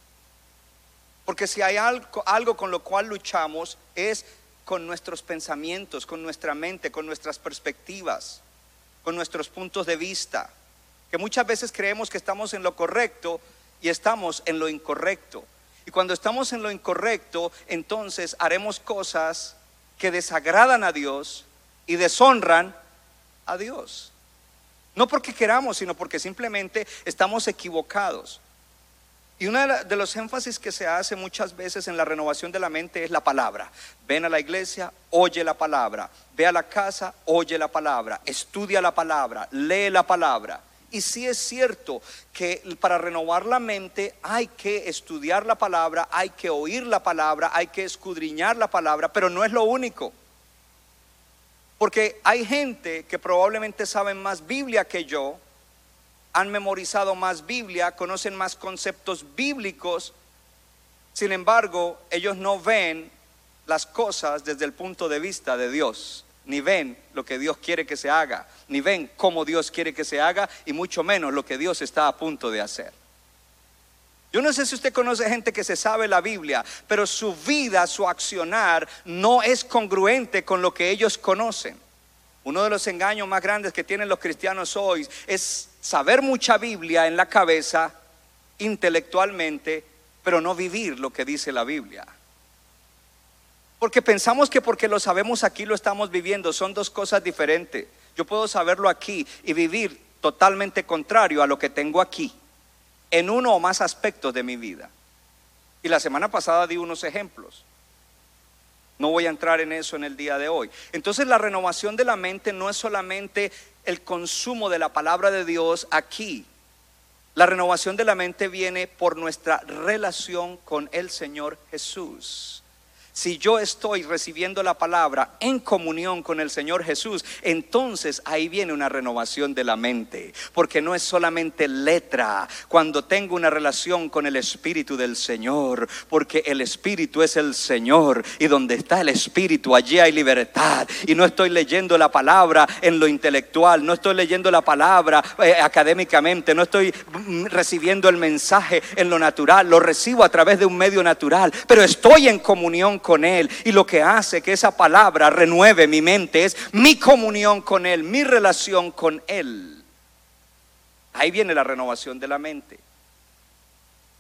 Porque 1.26 1.48
si 1.48 1.62
hay 1.62 1.78
algo, 1.78 2.58
con 2.58 2.72
lo 2.72 2.84
cual 2.84 3.08
luchamos 3.08 3.78
es 3.96 4.26
con 4.66 4.86
nuestros 4.88 5.22
pensamientos, 5.22 6.06
con 6.06 6.24
nuestra 6.24 6.54
mente, 6.54 6.92
con 6.92 7.06
nuestras 7.06 7.40
perspectivas, 7.40 8.42
con 9.04 9.16
nuestros 9.16 9.50
puntos 9.50 9.86
de 9.86 9.96
vista. 9.96 10.50
Que 11.12 11.18
muchas 11.18 11.46
veces 11.46 11.72
creemos 11.72 12.10
que 12.10 12.18
estamos 12.18 12.54
en 12.54 12.64
lo 12.64 12.76
correcto 12.76 13.40
y 13.82 13.90
estamos 13.90 14.44
en 14.46 14.60
lo 14.60 14.68
incorrecto. 14.68 15.46
Y 15.86 15.92
cuando 15.92 16.14
estamos 16.14 16.54
en 16.54 16.64
lo 16.64 16.72
incorrecto, 16.72 17.52
entonces 17.68 18.36
haremos 18.40 18.80
cosas 18.80 19.56
que 19.98 20.12
desagradan 20.12 20.84
a 20.84 20.92
Dios 20.92 21.46
y 21.88 21.96
deshonran 21.98 22.76
a 23.46 23.58
Dios. 23.58 24.12
No 24.96 25.08
porque 25.08 25.34
queramos, 25.34 25.78
sino 25.78 25.96
porque 25.96 26.20
simplemente 26.20 26.88
estamos 27.06 27.48
equivocados. 27.48 28.40
Y 29.44 29.48
uno 29.48 29.60
de 29.84 29.96
los 29.98 30.16
énfasis 30.16 30.58
que 30.58 30.72
se 30.72 30.88
hace 30.88 31.18
muchas 31.18 31.54
veces 31.54 31.90
en 31.90 31.98
la 31.98 32.06
renovación 32.06 32.50
de 32.50 32.62
la 32.62 32.70
mente 32.70 33.04
es 33.04 33.12
la 33.12 33.22
palabra. 33.22 33.70
Ven 34.08 34.24
a 34.24 34.30
la 34.30 34.40
iglesia, 34.40 34.90
oye 35.10 35.44
la 35.44 35.54
palabra. 35.54 36.10
Ve 36.34 36.48
a 36.48 36.54
la 36.54 36.64
casa, 36.64 37.14
oye 37.26 37.58
la 37.58 37.68
palabra. 37.68 38.22
Estudia 38.26 38.82
la 38.82 38.96
palabra, 38.96 39.50
lee 39.52 39.90
la 39.90 40.04
palabra. 40.04 40.62
Y 40.92 41.02
sí 41.02 41.28
es 41.28 41.38
cierto 41.38 42.02
que 42.32 42.64
para 42.80 42.98
renovar 42.98 43.46
la 43.46 43.60
mente 43.60 44.16
hay 44.24 44.48
que 44.48 44.88
estudiar 44.88 45.46
la 45.46 45.56
palabra, 45.56 46.08
hay 46.10 46.30
que 46.30 46.50
oír 46.50 46.88
la 46.88 47.04
palabra, 47.04 47.52
hay 47.54 47.68
que 47.68 47.84
escudriñar 47.84 48.56
la 48.56 48.68
palabra, 48.70 49.12
pero 49.12 49.30
no 49.30 49.44
es 49.44 49.52
lo 49.52 49.66
único. 49.66 50.14
Porque 51.78 52.22
hay 52.24 52.46
gente 52.46 53.04
que 53.04 53.20
probablemente 53.20 53.86
sabe 53.86 54.14
más 54.14 54.48
Biblia 54.48 54.86
que 54.86 55.04
yo, 55.04 55.38
han 56.34 56.52
memorizado 56.52 57.16
más 57.16 57.46
Biblia, 57.46 57.96
conocen 57.96 58.36
más 58.36 58.56
conceptos 58.56 59.24
bíblicos, 59.36 60.14
sin 61.14 61.32
embargo, 61.32 62.00
ellos 62.10 62.36
no 62.36 62.60
ven 62.60 63.12
las 63.68 63.86
cosas 63.86 64.44
desde 64.44 64.66
el 64.66 64.74
punto 64.74 65.08
de 65.08 65.20
vista 65.20 65.56
de 65.56 65.70
Dios, 65.70 66.26
ni 66.46 66.60
ven 66.60 66.98
lo 67.14 67.24
que 67.24 67.38
Dios 67.38 67.58
quiere 67.58 67.86
que 67.86 67.96
se 67.96 68.10
haga, 68.10 68.48
ni 68.68 68.82
ven 68.82 69.12
cómo 69.16 69.46
Dios 69.46 69.70
quiere 69.70 69.94
que 69.94 70.04
se 70.04 70.20
haga, 70.20 70.50
y 70.66 70.74
mucho 70.74 71.04
menos 71.04 71.32
lo 71.32 71.46
que 71.46 71.60
Dios 71.60 71.84
está 71.84 72.08
a 72.08 72.18
punto 72.18 72.50
de 72.50 72.62
hacer. 72.62 72.92
Yo 74.34 74.42
no 74.42 74.52
sé 74.52 74.66
si 74.66 74.74
usted 74.74 74.92
conoce 74.92 75.30
gente 75.30 75.54
que 75.54 75.64
se 75.64 75.76
sabe 75.76 76.08
la 76.08 76.20
Biblia, 76.20 76.66
pero 76.88 77.06
su 77.06 77.36
vida, 77.36 77.86
su 77.86 78.10
accionar 78.10 78.90
no 79.06 79.44
es 79.44 79.64
congruente 79.64 80.44
con 80.44 80.64
lo 80.64 80.74
que 80.74 80.90
ellos 80.90 81.20
conocen. 81.20 81.80
Uno 82.44 82.64
de 82.64 82.72
los 82.72 82.88
engaños 82.88 83.28
más 83.28 83.44
grandes 83.44 83.72
que 83.72 83.84
tienen 83.84 84.10
los 84.10 84.18
cristianos 84.18 84.76
hoy 84.76 85.08
es 85.28 85.70
saber 85.84 86.22
mucha 86.22 86.58
Biblia 86.58 87.08
en 87.08 87.18
la 87.18 87.28
cabeza 87.28 87.94
intelectualmente, 88.58 89.84
pero 90.24 90.40
no 90.40 90.56
vivir 90.56 90.98
lo 90.98 91.12
que 91.12 91.26
dice 91.26 91.52
la 91.52 91.66
Biblia. 91.66 92.08
Porque 93.80 94.02
pensamos 94.02 94.50
que 94.50 94.62
porque 94.62 94.88
lo 94.88 94.98
sabemos 95.02 95.44
aquí 95.44 95.66
lo 95.66 95.76
estamos 95.76 96.10
viviendo, 96.10 96.54
son 96.54 96.74
dos 96.74 96.90
cosas 96.90 97.22
diferentes. 97.22 97.86
Yo 98.16 98.24
puedo 98.24 98.48
saberlo 98.48 98.88
aquí 98.88 99.28
y 99.44 99.52
vivir 99.52 100.02
totalmente 100.22 100.86
contrario 100.86 101.44
a 101.44 101.48
lo 101.48 101.60
que 101.60 101.70
tengo 101.70 102.00
aquí, 102.00 102.34
en 103.12 103.30
uno 103.30 103.54
o 103.54 103.60
más 103.60 103.82
aspectos 103.82 104.34
de 104.34 104.42
mi 104.42 104.56
vida. 104.56 104.90
Y 105.84 105.90
la 105.90 106.00
semana 106.00 106.32
pasada 106.32 106.66
di 106.66 106.78
unos 106.78 107.04
ejemplos. 107.04 107.66
No 109.00 109.10
voy 109.10 109.26
a 109.26 109.30
entrar 109.30 109.60
en 109.60 109.74
eso 109.74 109.98
en 109.98 110.06
el 110.06 110.16
día 110.16 110.38
de 110.38 110.48
hoy. 110.48 110.70
Entonces 110.94 111.28
la 111.28 111.38
renovación 111.38 111.98
de 111.98 112.06
la 112.06 112.16
mente 112.16 112.54
no 112.54 112.70
es 112.70 112.78
solamente 112.78 113.52
el 113.86 114.02
consumo 114.02 114.70
de 114.70 114.80
la 114.80 114.90
palabra 114.90 115.32
de 115.32 115.46
Dios 115.46 115.88
aquí. 115.92 116.46
La 117.36 117.46
renovación 117.46 117.96
de 117.96 118.06
la 118.06 118.16
mente 118.16 118.48
viene 118.48 118.88
por 118.88 119.18
nuestra 119.18 119.60
relación 119.60 120.58
con 120.58 120.90
el 120.92 121.10
Señor 121.10 121.58
Jesús. 121.72 122.63
Si 123.16 123.38
yo 123.38 123.60
estoy 123.60 124.02
recibiendo 124.02 124.64
la 124.64 124.74
palabra 124.74 125.36
en 125.40 125.60
comunión 125.60 126.24
con 126.24 126.40
el 126.40 126.50
Señor 126.50 126.84
Jesús, 126.84 127.24
entonces 127.44 128.24
ahí 128.26 128.50
viene 128.50 128.74
una 128.74 128.90
renovación 128.90 129.54
de 129.54 129.64
la 129.64 129.76
mente, 129.76 130.34
porque 130.52 130.82
no 130.82 130.96
es 130.96 131.04
solamente 131.04 131.68
letra, 131.68 132.48
cuando 132.68 133.04
tengo 133.04 133.36
una 133.36 133.52
relación 133.52 134.10
con 134.10 134.26
el 134.26 134.36
Espíritu 134.36 134.98
del 134.98 135.16
Señor, 135.16 135.88
porque 136.10 136.42
el 136.48 136.62
Espíritu 136.62 137.22
es 137.22 137.38
el 137.38 137.54
Señor 137.54 138.26
y 138.40 138.48
donde 138.48 138.74
está 138.74 139.02
el 139.02 139.10
Espíritu, 139.10 139.76
allí 139.76 140.00
hay 140.00 140.12
libertad. 140.12 140.88
Y 141.06 141.14
no 141.14 141.24
estoy 141.24 141.52
leyendo 141.52 142.00
la 142.00 142.12
palabra 142.12 142.68
en 142.82 142.98
lo 142.98 143.08
intelectual, 143.08 143.86
no 143.86 143.94
estoy 143.94 144.16
leyendo 144.16 144.50
la 144.50 144.62
palabra 144.62 145.24
eh, 145.38 145.54
académicamente, 145.62 146.56
no 146.56 146.64
estoy 146.64 146.92
mm, 147.14 147.46
recibiendo 147.46 148.10
el 148.10 148.18
mensaje 148.18 148.82
en 148.96 149.12
lo 149.12 149.20
natural, 149.20 149.70
lo 149.70 149.80
recibo 149.80 150.24
a 150.24 150.30
través 150.30 150.58
de 150.58 150.66
un 150.66 150.76
medio 150.76 151.04
natural, 151.04 151.54
pero 151.68 151.84
estoy 151.84 152.28
en 152.28 152.40
comunión 152.40 153.02
con 153.04 153.24
Él. 153.24 153.52
Y 153.66 153.72
lo 153.72 153.86
que 153.86 154.02
hace 154.02 154.42
que 154.42 154.54
esa 154.54 154.76
palabra 154.76 155.30
renueve 155.30 155.88
mi 155.88 156.02
mente 156.02 156.46
es 156.46 156.58
mi 156.72 156.98
comunión 156.98 157.62
con 157.62 157.86
Él, 157.86 158.02
mi 158.02 158.24
relación 158.24 158.90
con 158.90 159.22
Él. 159.28 159.84
Ahí 161.14 161.30
viene 161.30 161.54
la 161.54 161.64
renovación 161.64 162.20
de 162.20 162.28
la 162.28 162.40
mente. 162.40 162.80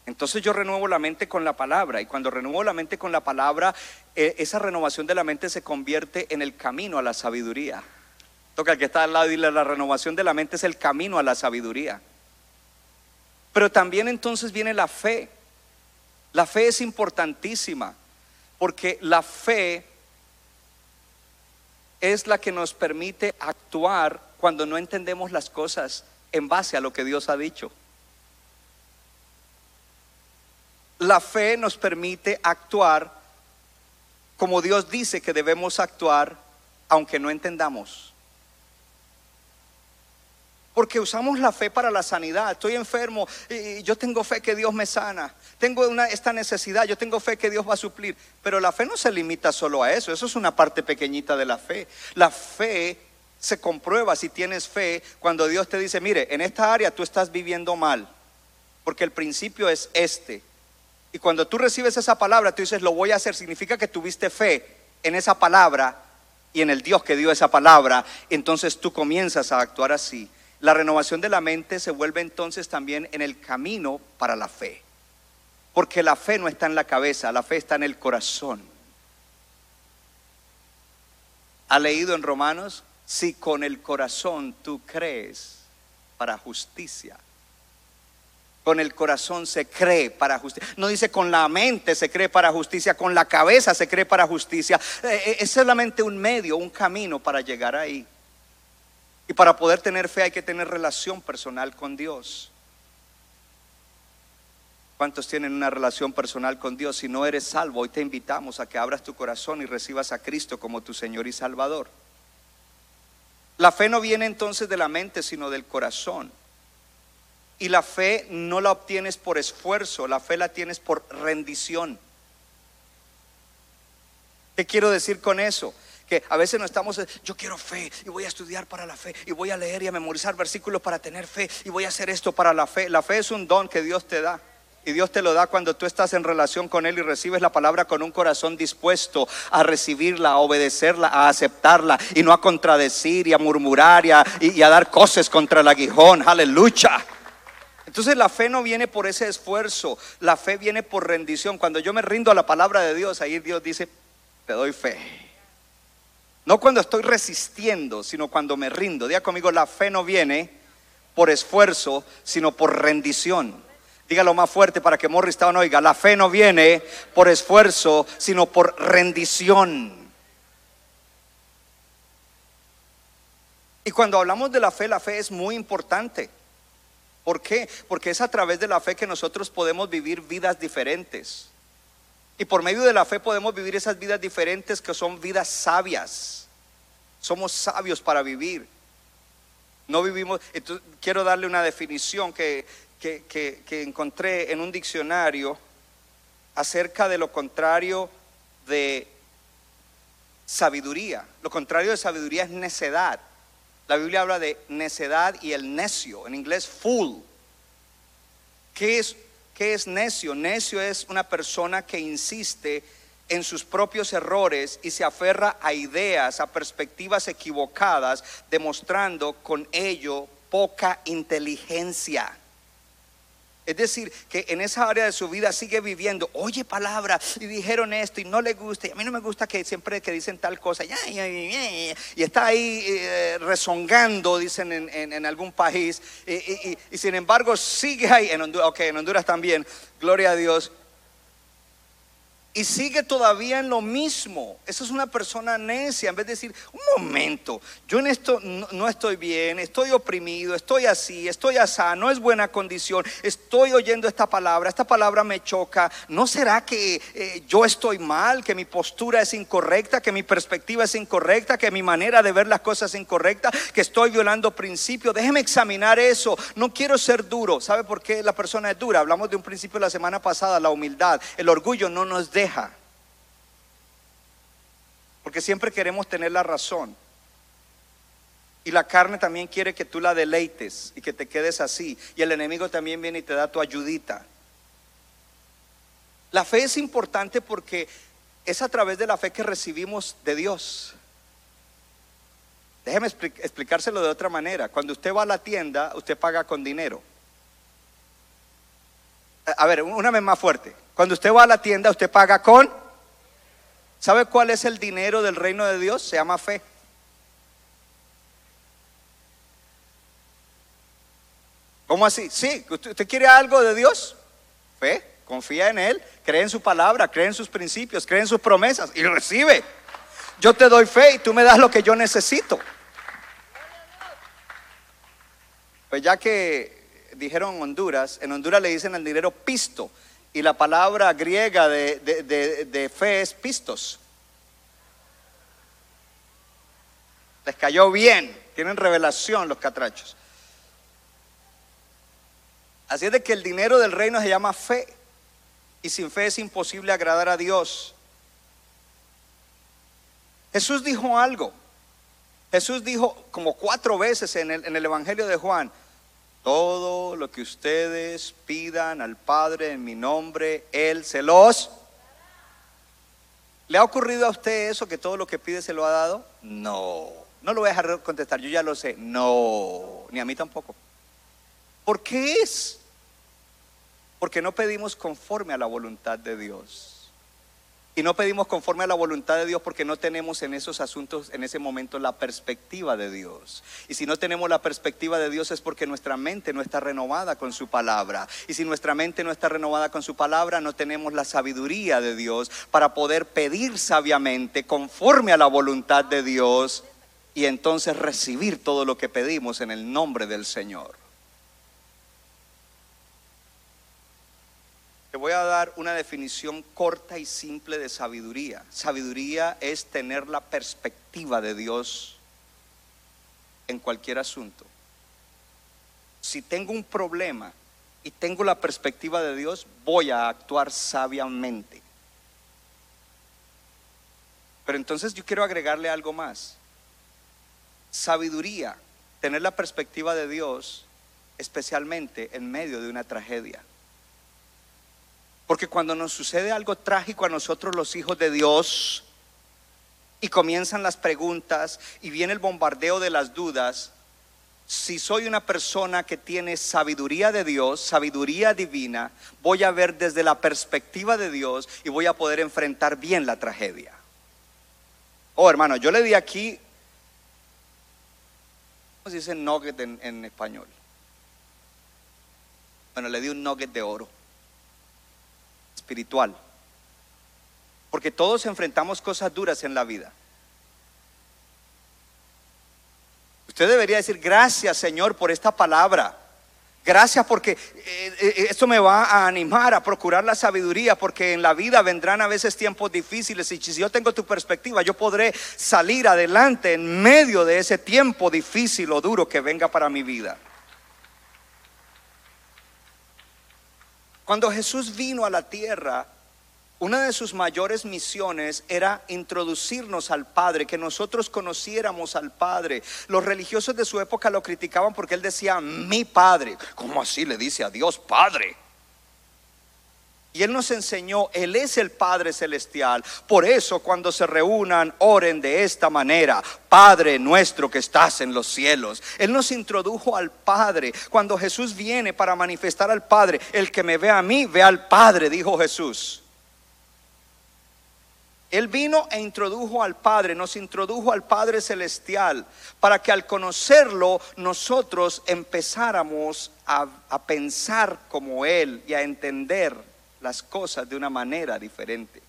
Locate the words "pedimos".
374.51-374.95, 378.15-378.47, 399.07-399.61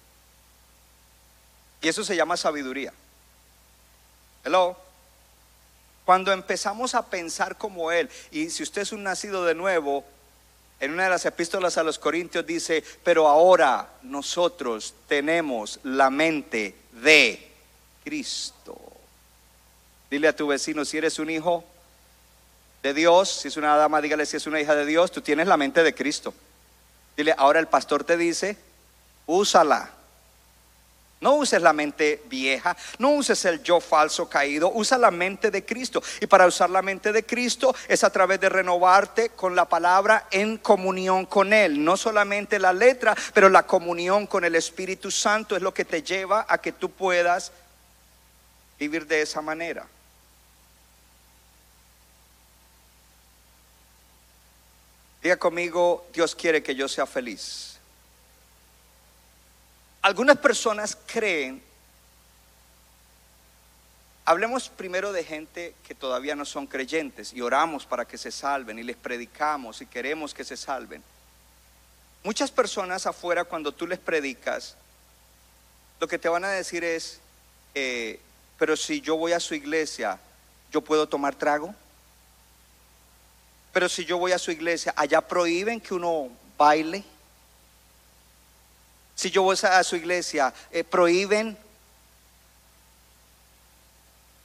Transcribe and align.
Y 1.81 1.89
eso 1.89 2.05
se 2.05 2.17
llama 2.17 2.37
sabiduría. 2.37 2.93
Hello. 4.45 4.77
Cuando 6.05 6.33
empezamos 6.33 6.95
a 6.95 7.07
pensar 7.07 7.57
como 7.57 7.91
Él, 7.91 8.11
y 8.31 8.51
si 8.51 8.63
usted 8.63 8.83
es 8.83 8.93
un 8.93 9.05
nacido 9.05 9.45
de 9.45 9.55
nuevo, 9.55 10.05
en 10.81 10.93
una 10.93 11.05
de 11.05 11.11
las 11.11 11.25
epístolas 11.25 11.79
a 11.79 11.83
los 11.83 11.99
Corintios 11.99 12.45
dice, 12.45 12.85
pero 13.03 13.29
ahora 13.29 13.89
nosotros 14.03 14.93
tenemos 15.09 15.81
la 15.85 16.11
mente 16.11 16.75
de 16.93 17.51
Cristo. 18.03 18.77
Dile 20.11 20.29
a 20.29 20.37
tu 20.37 20.49
vecino, 20.49 20.85
si 20.85 20.99
eres 20.99 21.19
un 21.19 21.31
hijo 21.31 21.65
de 22.83 22.93
Dios, 22.93 23.31
si 23.31 23.49
es 23.49 23.57
una 23.57 23.77
dama, 23.77 24.03
dígale 24.03 24.27
si 24.27 24.37
es 24.37 24.47
una 24.47 24.61
hija 24.61 24.75
de 24.75 24.85
Dios, 24.85 25.11
tú 25.11 25.23
tienes 25.23 25.47
la 25.47 25.57
mente 25.57 25.83
de 25.83 25.95
Cristo. 25.95 26.35
Dile, 27.17 27.35
ahora 27.37 27.61
el 27.61 27.69
pastor 27.69 28.05
te 28.05 28.17
dice, 28.17 28.57
úsala. 29.27 29.91
No 31.21 31.37
uses 31.37 31.63
la 31.63 31.73
mente 31.73 32.23
vieja, 32.27 32.77
no 32.99 33.13
uses 33.13 33.43
el 33.47 33.63
yo 33.63 33.81
falso 33.81 34.29
caído, 34.29 34.71
usa 34.75 34.99
la 34.99 35.11
mente 35.11 35.51
de 35.51 35.65
Cristo. 35.65 36.03
Y 36.21 36.27
para 36.27 36.47
usar 36.47 36.69
la 36.69 36.83
mente 36.83 37.13
de 37.13 37.25
Cristo 37.25 37.75
es 37.89 38.05
a 38.05 38.11
través 38.11 38.41
de 38.41 38.51
renovarte 38.51 39.31
con 39.31 39.57
la 39.57 39.65
palabra 39.65 40.29
en 40.31 40.59
comunión 40.59 41.25
con 41.25 41.55
Él. 41.55 41.83
No 41.83 41.97
solamente 41.97 42.59
la 42.59 42.75
letra, 42.75 43.17
pero 43.33 43.49
la 43.49 43.63
comunión 43.63 44.27
con 44.27 44.45
el 44.45 44.55
Espíritu 44.55 45.11
Santo 45.11 45.57
es 45.57 45.63
lo 45.63 45.73
que 45.73 45.87
te 45.87 46.03
lleva 46.03 46.45
a 46.47 46.59
que 46.59 46.73
tú 46.73 46.91
puedas 46.91 47.53
vivir 48.79 49.07
de 49.07 49.23
esa 49.23 49.41
manera. 49.41 49.87
Diga 55.25 55.39
conmigo, 55.39 56.07
Dios 56.13 56.35
quiere 56.35 56.63
que 56.63 56.75
yo 56.75 56.87
sea 56.87 57.07
feliz. 57.07 57.79
Algunas 60.03 60.37
personas 60.37 60.99
creen, 61.07 61.63
hablemos 64.27 64.69
primero 64.69 65.15
de 65.15 65.25
gente 65.25 65.75
que 65.89 65.95
todavía 65.95 66.37
no 66.37 66.45
son 66.45 66.67
creyentes 66.67 67.33
y 67.33 67.41
oramos 67.41 67.87
para 67.87 68.05
que 68.05 68.19
se 68.19 68.31
salven 68.31 68.79
y 68.79 68.83
les 68.83 68.97
predicamos 68.97 69.81
y 69.81 69.87
queremos 69.87 70.35
que 70.35 70.45
se 70.45 70.59
salven. 70.59 71.03
Muchas 72.23 72.51
personas 72.51 73.07
afuera 73.07 73.45
cuando 73.45 73.73
tú 73.73 73.87
les 73.87 73.99
predicas, 73.99 74.77
lo 76.01 76.07
que 76.07 76.19
te 76.19 76.29
van 76.29 76.45
a 76.45 76.51
decir 76.51 76.85
es, 76.85 77.19
eh, 77.75 78.21
pero 78.59 78.77
si 78.77 79.01
yo 79.01 79.17
voy 79.17 79.33
a 79.33 79.41
su 79.41 79.55
iglesia, 79.55 80.21
¿yo 80.71 80.83
puedo 80.83 81.09
tomar 81.09 81.35
trago? 81.35 81.75
Pero 83.75 83.89
si 83.89 84.05
yo 84.05 84.19
voy 84.19 84.31
a 84.31 84.39
su 84.39 84.53
iglesia, 84.53 84.95
allá 84.97 85.21
prohíben 85.21 85.81
que 85.81 85.95
uno 85.95 86.31
baile. 86.57 87.03
Si 89.17 89.33
yo 89.33 89.43
voy 89.43 89.57
a 89.61 89.83
su 89.83 89.97
iglesia, 89.97 90.55
eh, 90.71 90.85
prohíben. 90.85 91.59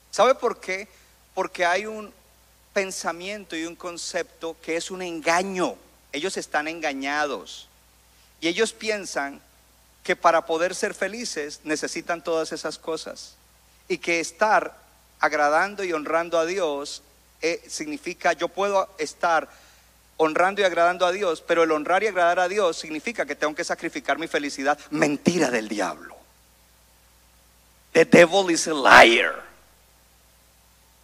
¿Sabe 0.10 0.34
por 0.34 0.60
qué? 0.60 0.88
Porque 1.36 1.64
hay 1.64 1.86
un 1.86 2.12
pensamiento 2.74 3.56
y 3.56 3.66
un 3.66 3.76
concepto 3.76 4.58
que 4.64 4.76
es 4.76 4.90
un 4.90 5.04
engaño. 5.04 5.76
Ellos 6.12 6.36
están 6.36 6.68
engañados. 6.68 7.68
Y 8.42 8.48
ellos 8.48 8.74
piensan 8.74 9.40
que 10.04 10.16
para 10.16 10.48
poder 10.48 10.74
ser 10.74 10.96
felices 10.96 11.60
necesitan 11.66 12.24
todas 12.24 12.52
esas 12.52 12.80
cosas. 12.80 13.36
Y 13.88 14.00
que 14.00 14.22
estar 14.22 14.76
agradando 15.20 15.84
y 15.84 15.94
honrando 15.94 16.40
a 16.40 16.48
Dios 16.48 17.04
eh, 17.42 17.64
significa 17.68 18.34
yo 18.34 18.48
puedo 18.48 18.90
estar 18.98 19.50
honrando 20.18 20.62
y 20.62 20.66
agradando 20.66 21.06
a 21.06 21.12
Dios, 21.12 21.42
pero 21.42 21.64
el 21.64 21.72
honrar 21.72 22.04
y 22.04 22.08
agradar 22.08 22.40
a 22.40 22.48
Dios 22.50 22.78
significa 22.78 23.26
que 23.26 23.36
tengo 23.36 23.56
que 23.56 23.64
sacrificar 23.64 24.20
mi 24.20 24.28
felicidad. 24.28 24.78
Mentira 24.92 25.50
del 25.50 25.70
diablo. 25.70 26.16
The 27.94 28.06
devil 28.06 28.52
is 28.52 28.68
a 28.68 28.74
liar. 28.74 29.50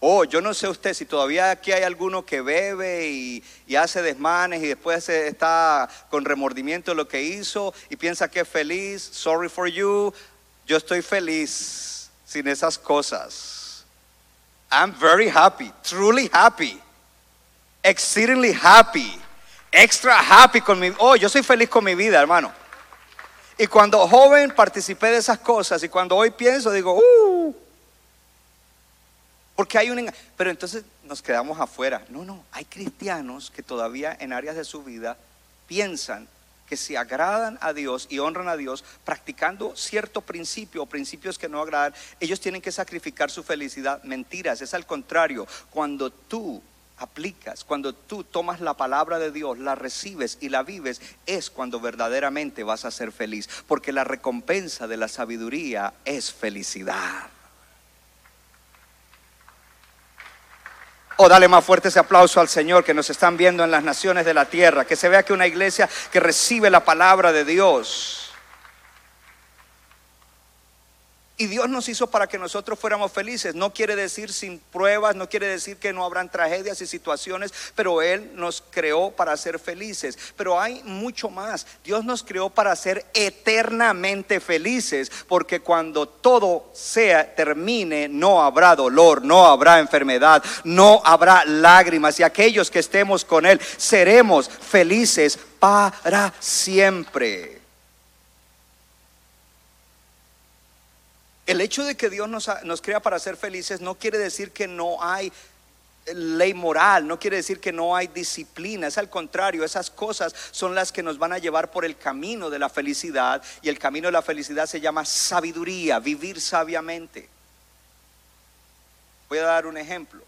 Oh, 0.01 0.23
yo 0.25 0.41
no 0.41 0.53
sé 0.53 0.67
usted 0.67 0.93
si 0.93 1.05
todavía 1.05 1.49
aquí 1.49 1.71
hay 1.71 1.83
alguno 1.83 2.25
que 2.25 2.41
bebe 2.41 3.07
y, 3.07 3.43
y 3.65 3.75
hace 3.75 4.01
desmanes 4.01 4.61
y 4.61 4.67
después 4.67 5.07
está 5.09 5.89
con 6.11 6.25
remordimiento 6.25 6.91
de 6.91 6.95
lo 6.95 7.07
que 7.07 7.23
hizo 7.23 7.73
y 7.89 7.95
piensa 7.95 8.29
que 8.29 8.41
es 8.41 8.47
feliz. 8.47 9.01
Sorry 9.01 9.49
for 9.49 9.67
you. 9.67 10.13
Yo 10.67 10.77
estoy 10.77 11.01
feliz 11.01 12.09
sin 12.25 12.47
esas 12.47 12.77
cosas. 12.77 13.64
I'm 14.71 14.93
very 14.93 15.29
happy, 15.29 15.71
truly 15.83 16.29
happy, 16.31 16.79
exceedingly 17.83 18.53
happy, 18.53 19.19
extra 19.71 20.17
happy 20.17 20.61
con 20.61 20.79
mi. 20.79 20.91
Oh, 20.99 21.15
yo 21.15 21.29
soy 21.29 21.43
feliz 21.43 21.69
con 21.69 21.83
mi 21.83 21.95
vida, 21.95 22.19
hermano. 22.19 22.51
Y 23.57 23.67
cuando 23.67 24.05
joven 24.07 24.51
participé 24.51 25.07
de 25.11 25.17
esas 25.17 25.39
cosas 25.39 25.81
y 25.83 25.89
cuando 25.89 26.15
hoy 26.17 26.31
pienso 26.31 26.71
digo, 26.71 26.93
uh, 26.93 27.55
porque 29.55 29.77
hay 29.77 29.89
un 29.89 30.11
Pero 30.35 30.49
entonces 30.49 30.83
nos 31.03 31.21
quedamos 31.21 31.59
afuera. 31.59 32.03
No, 32.09 32.25
no, 32.25 32.43
hay 32.51 32.65
cristianos 32.65 33.51
que 33.51 33.63
todavía 33.63 34.15
en 34.19 34.33
áreas 34.33 34.55
de 34.57 34.65
su 34.65 34.83
vida 34.83 35.17
piensan 35.67 36.27
que 36.67 36.77
si 36.77 36.95
agradan 36.95 37.57
a 37.61 37.73
Dios 37.73 38.07
y 38.09 38.19
honran 38.19 38.47
a 38.47 38.57
Dios, 38.57 38.83
practicando 39.03 39.75
cierto 39.75 40.21
principio 40.21 40.83
o 40.83 40.85
principios 40.85 41.37
que 41.37 41.49
no 41.49 41.61
agradan, 41.61 41.93
ellos 42.19 42.39
tienen 42.39 42.61
que 42.61 42.71
sacrificar 42.71 43.29
su 43.29 43.43
felicidad. 43.43 44.03
Mentiras, 44.03 44.61
es 44.61 44.73
al 44.73 44.85
contrario. 44.85 45.47
Cuando 45.69 46.09
tú 46.09 46.61
aplicas, 46.97 47.63
cuando 47.63 47.93
tú 47.93 48.23
tomas 48.23 48.61
la 48.61 48.75
palabra 48.75 49.19
de 49.19 49.31
Dios, 49.31 49.59
la 49.59 49.75
recibes 49.75 50.37
y 50.41 50.49
la 50.49 50.63
vives, 50.63 51.01
es 51.25 51.49
cuando 51.49 51.79
verdaderamente 51.79 52.63
vas 52.63 52.85
a 52.85 52.91
ser 52.91 53.11
feliz. 53.11 53.49
Porque 53.67 53.91
la 53.91 54.03
recompensa 54.03 54.87
de 54.87 54.97
la 54.97 55.07
sabiduría 55.07 55.93
es 56.05 56.33
felicidad. 56.33 57.34
O 61.17 61.29
dale 61.29 61.47
más 61.47 61.63
fuerte 61.63 61.87
ese 61.87 61.99
aplauso 61.99 62.41
al 62.41 62.49
Señor 62.49 62.83
que 62.83 62.93
nos 62.93 63.09
están 63.09 63.37
viendo 63.37 63.63
en 63.63 63.71
las 63.71 63.83
naciones 63.83 64.25
de 64.25 64.33
la 64.33 64.45
tierra. 64.45 64.85
Que 64.85 64.95
se 64.95 65.07
vea 65.07 65.23
que 65.23 65.33
una 65.33 65.47
iglesia 65.47 65.89
que 66.11 66.19
recibe 66.19 66.69
la 66.69 66.83
palabra 66.83 67.31
de 67.31 67.45
Dios. 67.45 68.24
Y 71.37 71.47
Dios 71.47 71.67
nos 71.67 71.89
hizo 71.89 72.07
para 72.07 72.27
que 72.27 72.37
nosotros 72.37 72.79
fuéramos 72.79 73.11
felices. 73.11 73.55
No 73.55 73.73
quiere 73.73 73.97
decir 73.97 74.31
sin 74.31 74.57
pruebas, 74.59 75.17
no 75.17 75.27
quiere 75.27 75.47
decir 75.47 75.75
que 75.75 75.91
no 75.91 76.05
habrán 76.05 76.31
tragedias 76.31 76.79
y 76.79 76.87
situaciones, 76.87 77.53
pero 77.75 78.01
Él 78.01 78.31
nos 78.35 78.63
creó 78.69 79.11
para 79.11 79.35
ser 79.35 79.59
felices. 79.59 80.17
Pero 80.37 80.61
hay 80.61 80.81
mucho 80.85 81.29
más. 81.29 81.67
Dios 81.83 82.05
nos 82.05 82.23
creó 82.23 82.49
para 82.49 82.73
ser 82.77 83.05
eternamente 83.13 84.39
felices, 84.39 85.11
porque 85.27 85.59
cuando 85.59 86.07
todo 86.07 86.71
sea 86.73 87.35
termine, 87.35 88.07
no 88.07 88.41
habrá 88.41 88.73
dolor, 88.73 89.21
no 89.21 89.45
habrá 89.45 89.79
enfermedad, 89.79 90.41
no 90.63 91.01
habrá 91.03 91.43
lágrimas. 91.43 92.17
Y 92.17 92.23
aquellos 92.23 92.71
que 92.71 92.79
estemos 92.79 93.25
con 93.25 93.45
Él 93.45 93.59
seremos 93.75 94.49
felices 94.49 95.37
para 95.59 96.33
siempre. 96.39 97.64
El 101.45 101.61
hecho 101.61 101.83
de 101.83 101.95
que 101.95 102.09
Dios 102.09 102.27
nos, 102.27 102.49
nos 102.63 102.81
crea 102.81 102.99
para 102.99 103.19
ser 103.19 103.37
felices 103.37 103.81
no 103.81 103.95
quiere 103.95 104.17
decir 104.17 104.51
que 104.51 104.67
no 104.67 105.01
hay 105.03 105.31
ley 106.13 106.53
moral, 106.53 107.07
no 107.07 107.19
quiere 107.19 107.37
decir 107.37 107.59
que 107.59 107.73
no 107.73 107.95
hay 107.95 108.07
disciplina, 108.07 108.87
es 108.87 108.97
al 108.97 109.09
contrario, 109.09 109.63
esas 109.63 109.89
cosas 109.89 110.35
son 110.51 110.75
las 110.75 110.91
que 110.91 111.01
nos 111.01 111.17
van 111.17 111.33
a 111.33 111.39
llevar 111.39 111.71
por 111.71 111.85
el 111.85 111.97
camino 111.97 112.49
de 112.49 112.59
la 112.59 112.69
felicidad 112.69 113.41
y 113.61 113.69
el 113.69 113.79
camino 113.79 114.07
de 114.07 114.11
la 114.11 114.21
felicidad 114.21 114.67
se 114.67 114.79
llama 114.79 115.05
sabiduría, 115.05 115.99
vivir 115.99 116.39
sabiamente. 116.39 117.27
Voy 119.29 119.39
a 119.39 119.43
dar 119.43 119.65
un 119.65 119.77
ejemplo. 119.77 120.23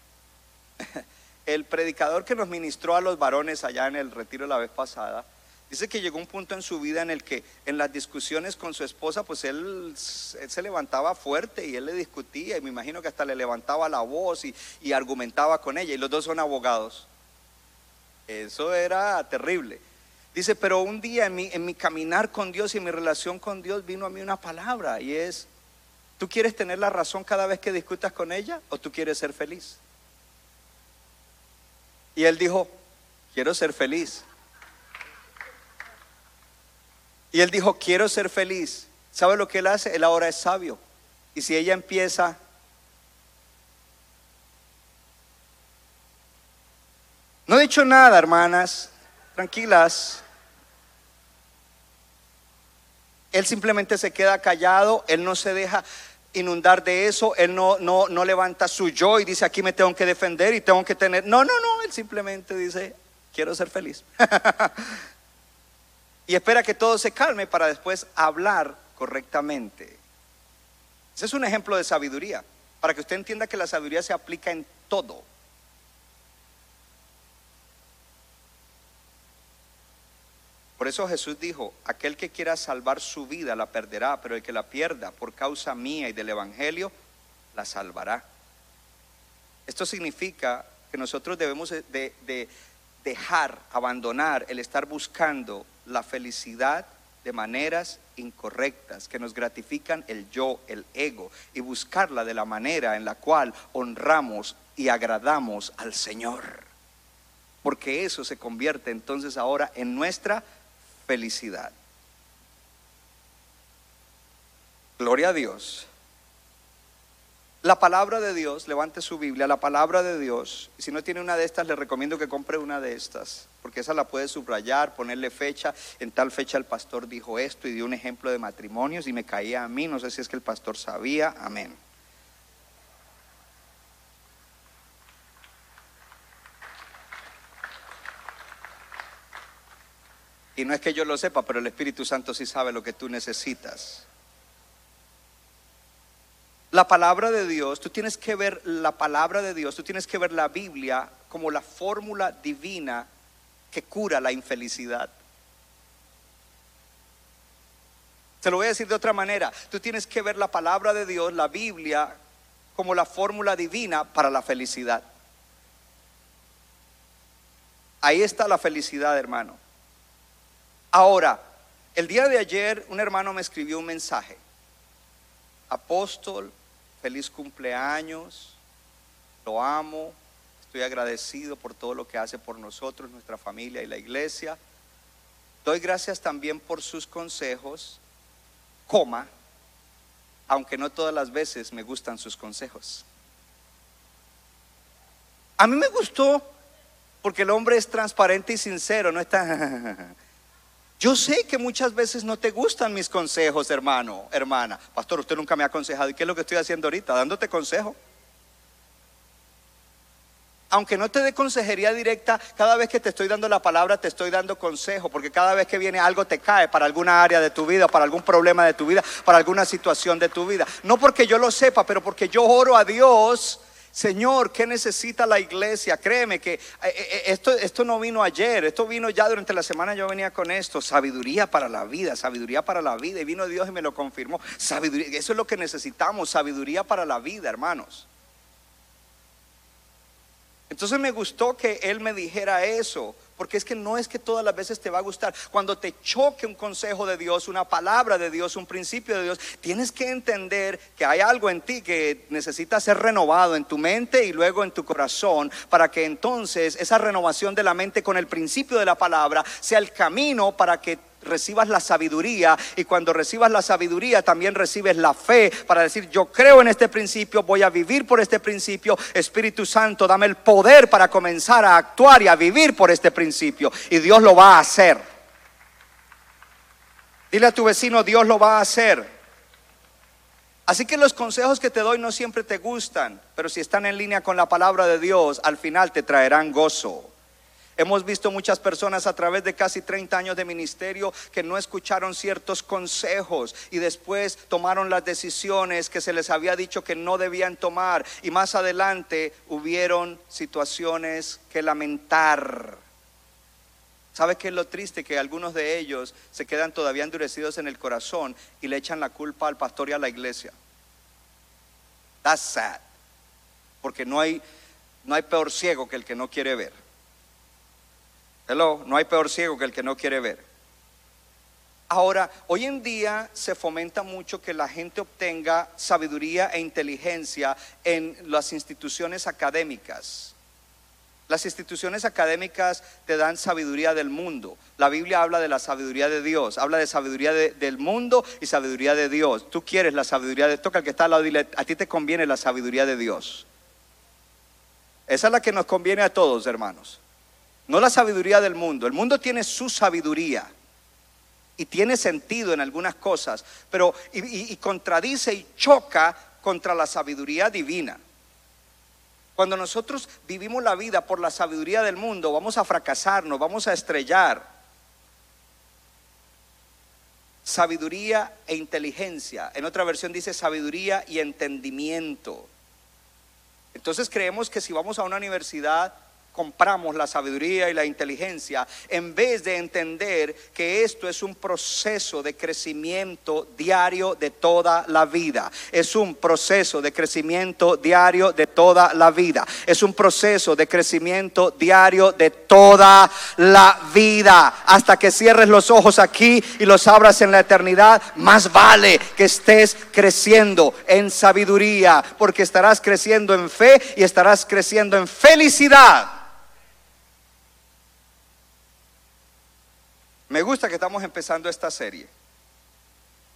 El 1.46 1.64
predicador 1.64 2.26
que 2.26 2.34
nos 2.34 2.46
ministró 2.46 2.94
a 2.94 3.00
los 3.00 3.18
varones 3.18 3.64
allá 3.64 3.86
en 3.86 3.96
el 3.96 4.10
retiro 4.10 4.46
la 4.46 4.58
vez 4.58 4.70
pasada, 4.70 5.24
Dice 5.70 5.86
que 5.86 6.00
llegó 6.00 6.18
un 6.18 6.26
punto 6.26 6.54
en 6.54 6.62
su 6.62 6.80
vida 6.80 7.02
en 7.02 7.10
el 7.10 7.22
que 7.22 7.44
en 7.66 7.76
las 7.76 7.92
discusiones 7.92 8.56
con 8.56 8.72
su 8.72 8.84
esposa, 8.84 9.22
pues 9.22 9.44
él, 9.44 9.94
él 10.40 10.50
se 10.50 10.62
levantaba 10.62 11.14
fuerte 11.14 11.66
y 11.66 11.76
él 11.76 11.84
le 11.84 11.92
discutía 11.92 12.56
y 12.56 12.60
me 12.62 12.70
imagino 12.70 13.02
que 13.02 13.08
hasta 13.08 13.26
le 13.26 13.36
levantaba 13.36 13.88
la 13.88 14.00
voz 14.00 14.46
y, 14.46 14.54
y 14.80 14.92
argumentaba 14.92 15.60
con 15.60 15.76
ella 15.76 15.92
y 15.92 15.98
los 15.98 16.08
dos 16.08 16.24
son 16.24 16.38
abogados. 16.38 17.06
Eso 18.26 18.74
era 18.74 19.28
terrible. 19.28 19.78
Dice, 20.34 20.54
pero 20.54 20.80
un 20.80 21.00
día 21.00 21.26
en 21.26 21.34
mi, 21.34 21.50
en 21.52 21.64
mi 21.64 21.74
caminar 21.74 22.30
con 22.30 22.50
Dios 22.50 22.74
y 22.74 22.78
en 22.78 22.84
mi 22.84 22.90
relación 22.90 23.38
con 23.38 23.60
Dios 23.60 23.84
vino 23.84 24.06
a 24.06 24.10
mí 24.10 24.20
una 24.22 24.36
palabra 24.36 25.00
y 25.00 25.14
es, 25.14 25.46
¿tú 26.16 26.28
quieres 26.28 26.56
tener 26.56 26.78
la 26.78 26.90
razón 26.90 27.24
cada 27.24 27.46
vez 27.46 27.58
que 27.58 27.72
discutas 27.72 28.12
con 28.12 28.32
ella 28.32 28.60
o 28.70 28.78
tú 28.78 28.90
quieres 28.90 29.18
ser 29.18 29.34
feliz? 29.34 29.76
Y 32.14 32.24
él 32.24 32.38
dijo, 32.38 32.68
quiero 33.34 33.52
ser 33.52 33.72
feliz. 33.72 34.24
Y 37.38 37.40
él 37.40 37.52
dijo, 37.52 37.78
quiero 37.78 38.08
ser 38.08 38.28
feliz. 38.28 38.88
¿Sabe 39.12 39.36
lo 39.36 39.46
que 39.46 39.60
él 39.60 39.68
hace? 39.68 39.94
Él 39.94 40.02
ahora 40.02 40.26
es 40.26 40.34
sabio. 40.34 40.76
Y 41.36 41.42
si 41.42 41.54
ella 41.54 41.72
empieza... 41.72 42.36
No 47.46 47.56
he 47.56 47.62
dicho 47.62 47.84
nada, 47.84 48.18
hermanas, 48.18 48.90
tranquilas. 49.36 50.20
Él 53.30 53.46
simplemente 53.46 53.96
se 53.98 54.10
queda 54.10 54.40
callado, 54.40 55.04
él 55.06 55.22
no 55.22 55.36
se 55.36 55.54
deja 55.54 55.84
inundar 56.32 56.82
de 56.82 57.06
eso, 57.06 57.36
él 57.36 57.54
no, 57.54 57.78
no, 57.78 58.08
no 58.08 58.24
levanta 58.24 58.66
su 58.66 58.88
yo 58.88 59.20
y 59.20 59.24
dice, 59.24 59.44
aquí 59.44 59.62
me 59.62 59.72
tengo 59.72 59.94
que 59.94 60.06
defender 60.06 60.54
y 60.54 60.60
tengo 60.60 60.84
que 60.84 60.96
tener... 60.96 61.24
No, 61.24 61.44
no, 61.44 61.60
no, 61.60 61.82
él 61.82 61.92
simplemente 61.92 62.56
dice, 62.56 62.96
quiero 63.32 63.54
ser 63.54 63.70
feliz. 63.70 64.02
y 66.28 66.34
espera 66.34 66.62
que 66.62 66.74
todo 66.74 66.98
se 66.98 67.10
calme 67.10 67.46
para 67.46 67.66
después 67.66 68.06
hablar 68.14 68.76
correctamente. 68.96 69.98
Ese 71.16 71.24
es 71.24 71.32
un 71.32 71.42
ejemplo 71.42 71.74
de 71.74 71.82
sabiduría, 71.82 72.44
para 72.80 72.92
que 72.92 73.00
usted 73.00 73.16
entienda 73.16 73.46
que 73.46 73.56
la 73.56 73.66
sabiduría 73.66 74.02
se 74.02 74.12
aplica 74.12 74.50
en 74.50 74.66
todo. 74.88 75.22
Por 80.76 80.86
eso 80.86 81.08
Jesús 81.08 81.40
dijo, 81.40 81.72
aquel 81.86 82.18
que 82.18 82.28
quiera 82.28 82.58
salvar 82.58 83.00
su 83.00 83.26
vida 83.26 83.56
la 83.56 83.64
perderá, 83.64 84.20
pero 84.20 84.36
el 84.36 84.42
que 84.42 84.52
la 84.52 84.64
pierda 84.64 85.10
por 85.10 85.32
causa 85.32 85.74
mía 85.74 86.10
y 86.10 86.12
del 86.12 86.28
Evangelio, 86.28 86.92
la 87.56 87.64
salvará. 87.64 88.22
Esto 89.66 89.86
significa 89.86 90.66
que 90.90 90.98
nosotros 90.98 91.38
debemos 91.38 91.70
de, 91.70 91.82
de 92.26 92.48
dejar, 93.02 93.58
abandonar 93.72 94.44
el 94.50 94.58
estar 94.58 94.84
buscando 94.84 95.64
la 95.88 96.02
felicidad 96.02 96.86
de 97.24 97.32
maneras 97.32 97.98
incorrectas 98.16 99.08
que 99.08 99.18
nos 99.18 99.34
gratifican 99.34 100.04
el 100.08 100.30
yo, 100.30 100.60
el 100.68 100.84
ego, 100.94 101.30
y 101.54 101.60
buscarla 101.60 102.24
de 102.24 102.34
la 102.34 102.44
manera 102.44 102.96
en 102.96 103.04
la 103.04 103.16
cual 103.16 103.52
honramos 103.72 104.56
y 104.76 104.88
agradamos 104.88 105.72
al 105.76 105.94
Señor. 105.94 106.62
Porque 107.62 108.04
eso 108.04 108.24
se 108.24 108.36
convierte 108.36 108.90
entonces 108.90 109.36
ahora 109.36 109.72
en 109.74 109.94
nuestra 109.94 110.44
felicidad. 111.06 111.72
Gloria 114.98 115.30
a 115.30 115.32
Dios. 115.32 115.87
La 117.62 117.80
palabra 117.80 118.20
de 118.20 118.34
Dios, 118.34 118.68
levante 118.68 119.02
su 119.02 119.18
Biblia, 119.18 119.48
la 119.48 119.58
palabra 119.58 120.04
de 120.04 120.20
Dios. 120.20 120.70
Si 120.78 120.92
no 120.92 121.02
tiene 121.02 121.20
una 121.20 121.36
de 121.36 121.44
estas, 121.44 121.66
le 121.66 121.74
recomiendo 121.74 122.16
que 122.16 122.28
compre 122.28 122.56
una 122.56 122.80
de 122.80 122.92
estas, 122.92 123.48
porque 123.62 123.80
esa 123.80 123.94
la 123.94 124.06
puede 124.06 124.28
subrayar, 124.28 124.94
ponerle 124.94 125.28
fecha. 125.30 125.74
En 125.98 126.12
tal 126.12 126.30
fecha 126.30 126.56
el 126.56 126.64
pastor 126.64 127.08
dijo 127.08 127.36
esto 127.36 127.66
y 127.66 127.72
dio 127.72 127.84
un 127.84 127.94
ejemplo 127.94 128.30
de 128.30 128.38
matrimonios 128.38 129.08
y 129.08 129.12
me 129.12 129.24
caía 129.24 129.64
a 129.64 129.68
mí. 129.68 129.88
No 129.88 129.98
sé 129.98 130.12
si 130.12 130.20
es 130.20 130.28
que 130.28 130.36
el 130.36 130.42
pastor 130.42 130.76
sabía. 130.76 131.34
Amén. 131.40 131.74
Y 140.54 140.64
no 140.64 140.74
es 140.74 140.80
que 140.80 140.94
yo 140.94 141.04
lo 141.04 141.18
sepa, 141.18 141.42
pero 141.42 141.58
el 141.58 141.66
Espíritu 141.66 142.04
Santo 142.04 142.32
sí 142.34 142.46
sabe 142.46 142.70
lo 142.70 142.84
que 142.84 142.92
tú 142.92 143.08
necesitas. 143.08 144.06
La 146.70 146.78
La 146.78 146.86
palabra 146.86 147.30
de 147.30 147.46
Dios, 147.46 147.80
tú 147.80 147.90
tienes 147.90 148.18
que 148.18 148.34
ver 148.34 148.60
la 148.64 148.92
palabra 148.92 149.42
de 149.42 149.54
Dios, 149.54 149.74
tú 149.74 149.82
tienes 149.82 150.06
que 150.06 150.18
ver 150.18 150.32
la 150.32 150.48
Biblia 150.48 151.08
como 151.28 151.50
la 151.50 151.62
fórmula 151.62 152.32
divina 152.32 153.06
que 153.70 153.82
cura 153.82 154.20
la 154.20 154.32
infelicidad. 154.32 155.10
Se 158.40 158.50
lo 158.50 158.58
voy 158.58 158.66
a 158.66 158.68
decir 158.68 158.86
de 158.86 158.94
otra 158.94 159.12
manera. 159.12 159.52
Tú 159.70 159.80
tienes 159.80 160.06
que 160.06 160.22
ver 160.22 160.36
la 160.36 160.48
palabra 160.48 160.94
de 160.94 161.06
Dios, 161.06 161.32
la 161.32 161.48
Biblia, 161.48 162.14
como 162.76 162.94
la 162.94 163.04
fórmula 163.04 163.56
divina 163.56 164.04
para 164.04 164.30
la 164.30 164.42
felicidad. 164.42 165.02
Ahí 168.00 168.22
está 168.22 168.46
la 168.46 168.58
felicidad, 168.58 169.18
hermano. 169.18 169.56
Ahora, 170.92 171.40
el 171.96 172.06
día 172.06 172.28
de 172.28 172.38
ayer 172.38 172.86
un 172.88 173.00
hermano 173.00 173.32
me 173.32 173.40
escribió 173.40 173.78
un 173.80 173.86
mensaje. 173.86 174.38
Apóstol, 175.68 176.52
feliz 177.00 177.30
cumpleaños, 177.30 178.54
lo 179.44 179.62
amo, 179.62 180.12
estoy 180.60 180.82
agradecido 180.82 181.56
por 181.56 181.74
todo 181.74 181.94
lo 181.94 182.06
que 182.06 182.18
hace 182.18 182.38
por 182.38 182.58
nosotros, 182.58 183.10
nuestra 183.10 183.38
familia 183.38 183.82
y 183.82 183.86
la 183.86 183.96
iglesia. 183.96 184.58
Doy 185.64 185.80
gracias 185.80 186.20
también 186.20 186.60
por 186.60 186.82
sus 186.82 187.06
consejos, 187.06 188.00
coma, 188.86 189.26
aunque 190.46 190.78
no 190.78 190.90
todas 190.90 191.14
las 191.14 191.30
veces 191.30 191.72
me 191.72 191.82
gustan 191.82 192.18
sus 192.18 192.36
consejos. 192.36 193.04
A 195.56 195.66
mí 195.66 195.76
me 195.76 195.88
gustó 195.88 196.42
porque 197.22 197.42
el 197.42 197.50
hombre 197.50 197.76
es 197.76 197.88
transparente 197.88 198.52
y 198.52 198.58
sincero, 198.58 199.12
no 199.12 199.20
está... 199.20 200.14
Yo 200.98 201.14
sé 201.14 201.44
que 201.44 201.58
muchas 201.58 201.94
veces 201.94 202.24
no 202.24 202.36
te 202.36 202.50
gustan 202.50 202.92
mis 202.92 203.08
consejos, 203.08 203.70
hermano, 203.70 204.28
hermana. 204.32 204.78
Pastor, 204.94 205.20
usted 205.20 205.36
nunca 205.36 205.54
me 205.54 205.62
ha 205.62 205.66
aconsejado. 205.66 206.08
¿Y 206.08 206.14
qué 206.14 206.24
es 206.24 206.26
lo 206.26 206.34
que 206.34 206.40
estoy 206.40 206.56
haciendo 206.56 206.88
ahorita? 206.88 207.14
Dándote 207.14 207.48
consejo. 207.48 207.94
Aunque 210.70 210.98
no 210.98 211.08
te 211.08 211.20
dé 211.20 211.32
consejería 211.32 211.92
directa, 211.92 212.38
cada 212.56 212.76
vez 212.76 212.88
que 212.88 213.00
te 213.00 213.08
estoy 213.10 213.26
dando 213.26 213.48
la 213.48 213.62
palabra 213.62 213.96
te 213.96 214.08
estoy 214.08 214.30
dando 214.30 214.58
consejo, 214.58 215.08
porque 215.08 215.30
cada 215.30 215.54
vez 215.54 215.66
que 215.66 215.78
viene 215.78 215.98
algo 215.98 216.26
te 216.26 216.40
cae 216.40 216.68
para 216.68 216.84
alguna 216.84 217.22
área 217.22 217.40
de 217.40 217.48
tu 217.48 217.64
vida, 217.64 217.88
para 217.88 218.04
algún 218.04 218.20
problema 218.20 218.66
de 218.66 218.74
tu 218.74 218.84
vida, 218.84 219.02
para 219.24 219.38
alguna 219.38 219.64
situación 219.64 220.18
de 220.18 220.28
tu 220.28 220.46
vida. 220.46 220.66
No 220.82 220.98
porque 220.98 221.26
yo 221.26 221.38
lo 221.38 221.50
sepa, 221.50 221.86
pero 221.86 222.02
porque 222.02 222.28
yo 222.28 222.44
oro 222.44 222.76
a 222.76 222.84
Dios 222.84 223.60
Señor, 223.90 224.52
¿qué 224.52 224.66
necesita 224.66 225.26
la 225.26 225.40
iglesia? 225.40 225.96
Créeme 225.96 226.38
que 226.38 226.54
eh, 226.54 226.60
eh, 226.82 226.92
eh, 226.96 227.22
esto, 227.26 227.50
esto 227.52 227.84
no 227.84 227.98
vino 227.98 228.22
ayer, 228.22 228.64
esto 228.64 228.86
vino 228.86 229.10
ya 229.10 229.28
durante 229.28 229.52
la 229.52 229.62
semana, 229.62 229.94
yo 229.94 230.06
venía 230.06 230.30
con 230.30 230.50
esto, 230.50 230.80
sabiduría 230.80 231.50
para 231.50 231.68
la 231.68 231.84
vida, 231.84 232.14
sabiduría 232.14 232.62
para 232.62 232.82
la 232.82 232.96
vida, 232.96 233.20
y 233.20 233.24
vino 233.24 233.46
Dios 233.46 233.68
y 233.68 233.72
me 233.72 233.82
lo 233.82 233.94
confirmó. 233.94 234.40
Sabiduría, 234.56 235.18
eso 235.18 235.32
es 235.32 235.36
lo 235.36 235.46
que 235.46 235.56
necesitamos, 235.56 236.30
sabiduría 236.30 236.84
para 236.84 237.04
la 237.04 237.18
vida, 237.18 237.48
hermanos. 237.48 238.06
Entonces 240.70 240.98
me 240.98 241.10
gustó 241.10 241.56
que 241.56 241.80
él 241.82 242.00
me 242.00 242.12
dijera 242.12 242.64
eso, 242.64 243.16
porque 243.38 243.56
es 243.56 243.64
que 243.64 243.74
no 243.74 243.96
es 243.96 244.08
que 244.08 244.18
todas 244.18 244.44
las 244.44 244.54
veces 244.54 244.80
te 244.80 244.90
va 244.90 244.98
a 244.98 245.02
gustar. 245.02 245.32
Cuando 245.50 245.78
te 245.78 245.94
choque 246.02 246.44
un 246.44 246.54
consejo 246.54 247.06
de 247.06 247.16
Dios, 247.16 247.48
una 247.48 247.64
palabra 247.64 248.18
de 248.18 248.30
Dios, 248.30 248.56
un 248.56 248.66
principio 248.66 249.16
de 249.16 249.22
Dios, 249.22 249.38
tienes 249.60 249.92
que 249.92 250.10
entender 250.10 250.78
que 250.96 251.04
hay 251.04 251.20
algo 251.20 251.48
en 251.48 251.62
ti 251.62 251.80
que 251.80 252.26
necesita 252.28 252.80
ser 252.80 252.98
renovado 252.98 253.56
en 253.56 253.64
tu 253.64 253.78
mente 253.78 254.26
y 254.26 254.32
luego 254.32 254.64
en 254.64 254.72
tu 254.72 254.84
corazón, 254.84 255.50
para 255.70 255.90
que 255.90 256.04
entonces 256.04 256.76
esa 256.76 256.98
renovación 256.98 257.54
de 257.54 257.62
la 257.62 257.74
mente 257.74 258.02
con 258.02 258.16
el 258.16 258.26
principio 258.26 258.78
de 258.78 258.84
la 258.84 258.96
palabra 258.96 259.44
sea 259.60 259.78
el 259.78 259.92
camino 259.92 260.56
para 260.56 260.80
que 260.80 261.07
recibas 261.28 261.68
la 261.68 261.78
sabiduría 261.78 262.58
y 262.76 262.84
cuando 262.84 263.12
recibas 263.12 263.50
la 263.50 263.62
sabiduría 263.62 264.22
también 264.22 264.54
recibes 264.54 264.96
la 264.96 265.14
fe 265.14 265.52
para 265.66 265.82
decir 265.82 266.08
yo 266.10 266.26
creo 266.26 266.60
en 266.60 266.68
este 266.68 266.88
principio, 266.88 267.42
voy 267.42 267.62
a 267.62 267.70
vivir 267.70 268.06
por 268.06 268.20
este 268.20 268.40
principio, 268.40 268.98
Espíritu 269.14 269.64
Santo, 269.64 270.06
dame 270.06 270.26
el 270.26 270.36
poder 270.36 270.90
para 270.90 271.08
comenzar 271.08 271.64
a 271.64 271.76
actuar 271.76 272.22
y 272.22 272.28
a 272.28 272.36
vivir 272.36 272.74
por 272.74 272.90
este 272.90 273.10
principio 273.10 273.70
y 273.90 273.98
Dios 273.98 274.22
lo 274.22 274.34
va 274.34 274.56
a 274.56 274.60
hacer. 274.60 274.98
Dile 277.30 277.46
a 277.46 277.52
tu 277.52 277.64
vecino, 277.64 278.02
Dios 278.02 278.26
lo 278.26 278.38
va 278.38 278.58
a 278.58 278.62
hacer. 278.62 279.18
Así 280.68 280.84
que 280.84 280.96
los 280.96 281.14
consejos 281.14 281.60
que 281.60 281.70
te 281.70 281.80
doy 281.80 281.98
no 281.98 282.12
siempre 282.12 282.42
te 282.42 282.58
gustan, 282.58 283.20
pero 283.34 283.48
si 283.48 283.60
están 283.60 283.86
en 283.86 283.96
línea 283.96 284.20
con 284.22 284.36
la 284.36 284.48
palabra 284.48 284.86
de 284.86 284.98
Dios, 284.98 285.40
al 285.42 285.56
final 285.56 285.92
te 285.92 286.02
traerán 286.02 286.52
gozo. 286.52 287.10
Hemos 287.78 288.04
visto 288.04 288.32
muchas 288.32 288.58
personas 288.58 289.06
a 289.06 289.14
través 289.14 289.44
de 289.44 289.54
casi 289.54 289.82
30 289.82 290.18
años 290.18 290.34
de 290.34 290.44
ministerio 290.44 291.14
que 291.30 291.44
no 291.44 291.56
escucharon 291.56 292.12
ciertos 292.12 292.60
consejos 292.64 293.54
y 293.70 293.78
después 293.78 294.36
tomaron 294.48 294.90
las 294.90 295.04
decisiones 295.04 295.88
que 295.88 296.00
se 296.00 296.12
les 296.12 296.28
había 296.28 296.56
dicho 296.56 296.82
que 296.82 296.96
no 296.96 297.18
debían 297.18 297.56
tomar 297.56 298.04
y 298.22 298.32
más 298.32 298.56
adelante 298.56 299.32
hubieron 299.46 300.18
situaciones 300.28 301.38
que 301.52 301.62
lamentar. 301.62 302.76
¿Sabe 304.12 304.34
qué 304.34 304.48
es 304.48 304.54
lo 304.54 304.66
triste? 304.66 305.04
Que 305.04 305.16
algunos 305.16 305.54
de 305.54 305.78
ellos 305.78 306.16
se 306.32 306.46
quedan 306.46 306.72
todavía 306.72 307.04
endurecidos 307.04 307.58
en 307.58 307.68
el 307.68 307.78
corazón 307.78 308.34
y 308.60 308.66
le 308.66 308.76
echan 308.76 308.98
la 308.98 309.10
culpa 309.10 309.46
al 309.46 309.56
pastor 309.56 309.88
y 309.88 309.92
a 309.92 309.98
la 309.98 310.08
iglesia. 310.08 310.52
That's 312.24 312.42
sad. 312.42 312.80
Porque 313.80 314.04
no 314.04 314.18
hay, 314.18 314.42
no 315.04 315.14
hay 315.14 315.22
peor 315.22 315.52
ciego 315.52 315.88
que 315.88 315.94
el 315.94 316.04
que 316.04 316.16
no 316.16 316.28
quiere 316.28 316.56
ver. 316.56 316.87
Hello, 318.48 318.82
no 318.86 318.96
hay 318.96 319.04
peor 319.04 319.28
ciego 319.28 319.58
que 319.58 319.66
el 319.66 319.72
que 319.72 319.82
no 319.82 319.94
quiere 319.94 320.20
ver. 320.20 320.38
Ahora, 321.90 322.30
hoy 322.46 322.64
en 322.64 322.82
día 322.82 323.28
se 323.34 323.54
fomenta 323.54 324.02
mucho 324.02 324.40
que 324.40 324.54
la 324.54 324.68
gente 324.68 325.02
obtenga 325.02 325.68
sabiduría 325.76 326.48
e 326.48 326.60
inteligencia 326.60 327.56
en 327.84 328.16
las 328.24 328.54
instituciones 328.54 329.26
académicas. 329.26 330.34
Las 331.28 331.44
instituciones 331.44 332.06
académicas 332.06 332.82
te 333.06 333.18
dan 333.18 333.36
sabiduría 333.36 333.92
del 333.92 334.08
mundo. 334.08 334.56
La 334.78 334.88
Biblia 334.88 335.20
habla 335.20 335.40
de 335.40 335.48
la 335.48 335.58
sabiduría 335.58 336.08
de 336.08 336.22
Dios, 336.22 336.56
habla 336.56 336.78
de 336.78 336.86
sabiduría 336.86 337.34
del 337.34 337.76
mundo 337.76 338.24
y 338.40 338.46
sabiduría 338.46 338.94
de 338.94 339.10
Dios. 339.10 339.50
Tú 339.50 339.62
quieres 339.62 339.92
la 339.92 340.04
sabiduría 340.04 340.48
de 340.48 340.56
toca 340.56 340.78
al 340.78 340.84
que 340.84 340.90
está 340.90 341.04
al 341.04 341.10
lado 341.10 341.24
a 341.56 341.64
ti 341.64 341.76
te 341.76 341.86
conviene 341.86 342.24
la 342.24 342.38
sabiduría 342.38 342.86
de 342.86 342.96
Dios. 342.96 343.46
Esa 345.06 345.26
es 345.26 345.32
la 345.32 345.42
que 345.42 345.52
nos 345.52 345.66
conviene 345.66 346.00
a 346.00 346.12
todos, 346.12 346.46
hermanos 346.46 346.98
no 347.68 347.80
la 347.80 347.90
sabiduría 347.90 348.40
del 348.40 348.54
mundo. 348.54 348.86
El 348.86 348.94
mundo 348.94 349.20
tiene 349.20 349.44
su 349.44 349.68
sabiduría 349.68 350.50
y 351.56 351.66
tiene 351.66 351.96
sentido 351.96 352.52
en 352.54 352.60
algunas 352.60 352.94
cosas, 352.94 353.44
pero 353.70 353.94
y, 354.12 354.56
contradice 354.56 355.34
y 355.34 355.46
choca 355.56 356.16
contra 356.40 356.74
la 356.74 356.86
sabiduría 356.86 357.50
divina. 357.50 357.98
Cuando 359.36 359.56
nosotros 359.56 360.08
vivimos 360.26 360.62
la 360.62 360.74
vida 360.74 361.06
por 361.06 361.20
la 361.20 361.30
sabiduría 361.30 361.82
del 361.82 361.96
mundo, 361.96 362.32
vamos 362.32 362.56
a 362.58 362.64
fracasarnos, 362.64 363.38
vamos 363.38 363.68
a 363.68 363.72
estrellar. 363.74 364.42
Sabiduría 367.44 368.32
e 368.46 368.56
inteligencia. 368.56 369.52
En 369.54 369.64
otra 369.64 369.84
versión 369.84 370.12
dice 370.12 370.32
sabiduría 370.32 371.04
y 371.06 371.18
entendimiento. 371.18 372.48
Entonces 373.74 374.08
creemos 374.08 374.48
que 374.48 374.60
si 374.60 374.72
vamos 374.72 374.98
a 374.98 375.02
una 375.02 375.16
universidad 375.16 375.94
compramos 376.38 376.94
la 376.94 377.08
sabiduría 377.08 377.68
y 377.68 377.74
la 377.74 377.84
inteligencia 377.84 378.64
en 378.88 379.12
vez 379.12 379.42
de 379.42 379.56
entender 379.56 380.36
que 380.54 380.84
esto 380.84 381.08
es 381.08 381.24
un 381.24 381.34
proceso 381.34 382.22
de 382.22 382.36
crecimiento 382.36 383.48
diario 383.56 384.14
de 384.14 384.30
toda 384.30 384.84
la 384.86 385.04
vida. 385.04 385.50
Es 385.72 385.96
un 385.96 386.14
proceso 386.14 386.80
de 386.80 386.92
crecimiento 386.92 387.76
diario 387.76 388.30
de 388.30 388.46
toda 388.46 388.94
la 388.94 389.10
vida. 389.10 389.44
Es 389.66 389.82
un 389.82 389.94
proceso 389.94 390.54
de 390.54 390.68
crecimiento 390.68 391.50
diario 391.50 392.12
de 392.12 392.30
toda 392.30 393.10
la 393.38 393.80
vida. 393.92 394.62
Hasta 394.64 394.96
que 394.96 395.10
cierres 395.10 395.48
los 395.48 395.72
ojos 395.72 395.98
aquí 395.98 396.40
y 396.60 396.64
los 396.66 396.86
abras 396.86 397.20
en 397.20 397.32
la 397.32 397.40
eternidad, 397.40 398.00
más 398.14 398.52
vale 398.52 399.00
que 399.16 399.24
estés 399.24 399.76
creciendo 399.90 400.72
en 400.86 401.10
sabiduría, 401.10 402.04
porque 402.16 402.44
estarás 402.44 402.80
creciendo 402.80 403.34
en 403.34 403.50
fe 403.50 403.82
y 403.96 404.04
estarás 404.04 404.46
creciendo 404.46 404.96
en 404.96 405.08
felicidad. 405.08 406.18
Me 410.28 410.42
gusta 410.42 410.68
que 410.68 410.74
estamos 410.74 411.02
empezando 411.02 411.48
esta 411.48 411.70
serie. 411.70 412.06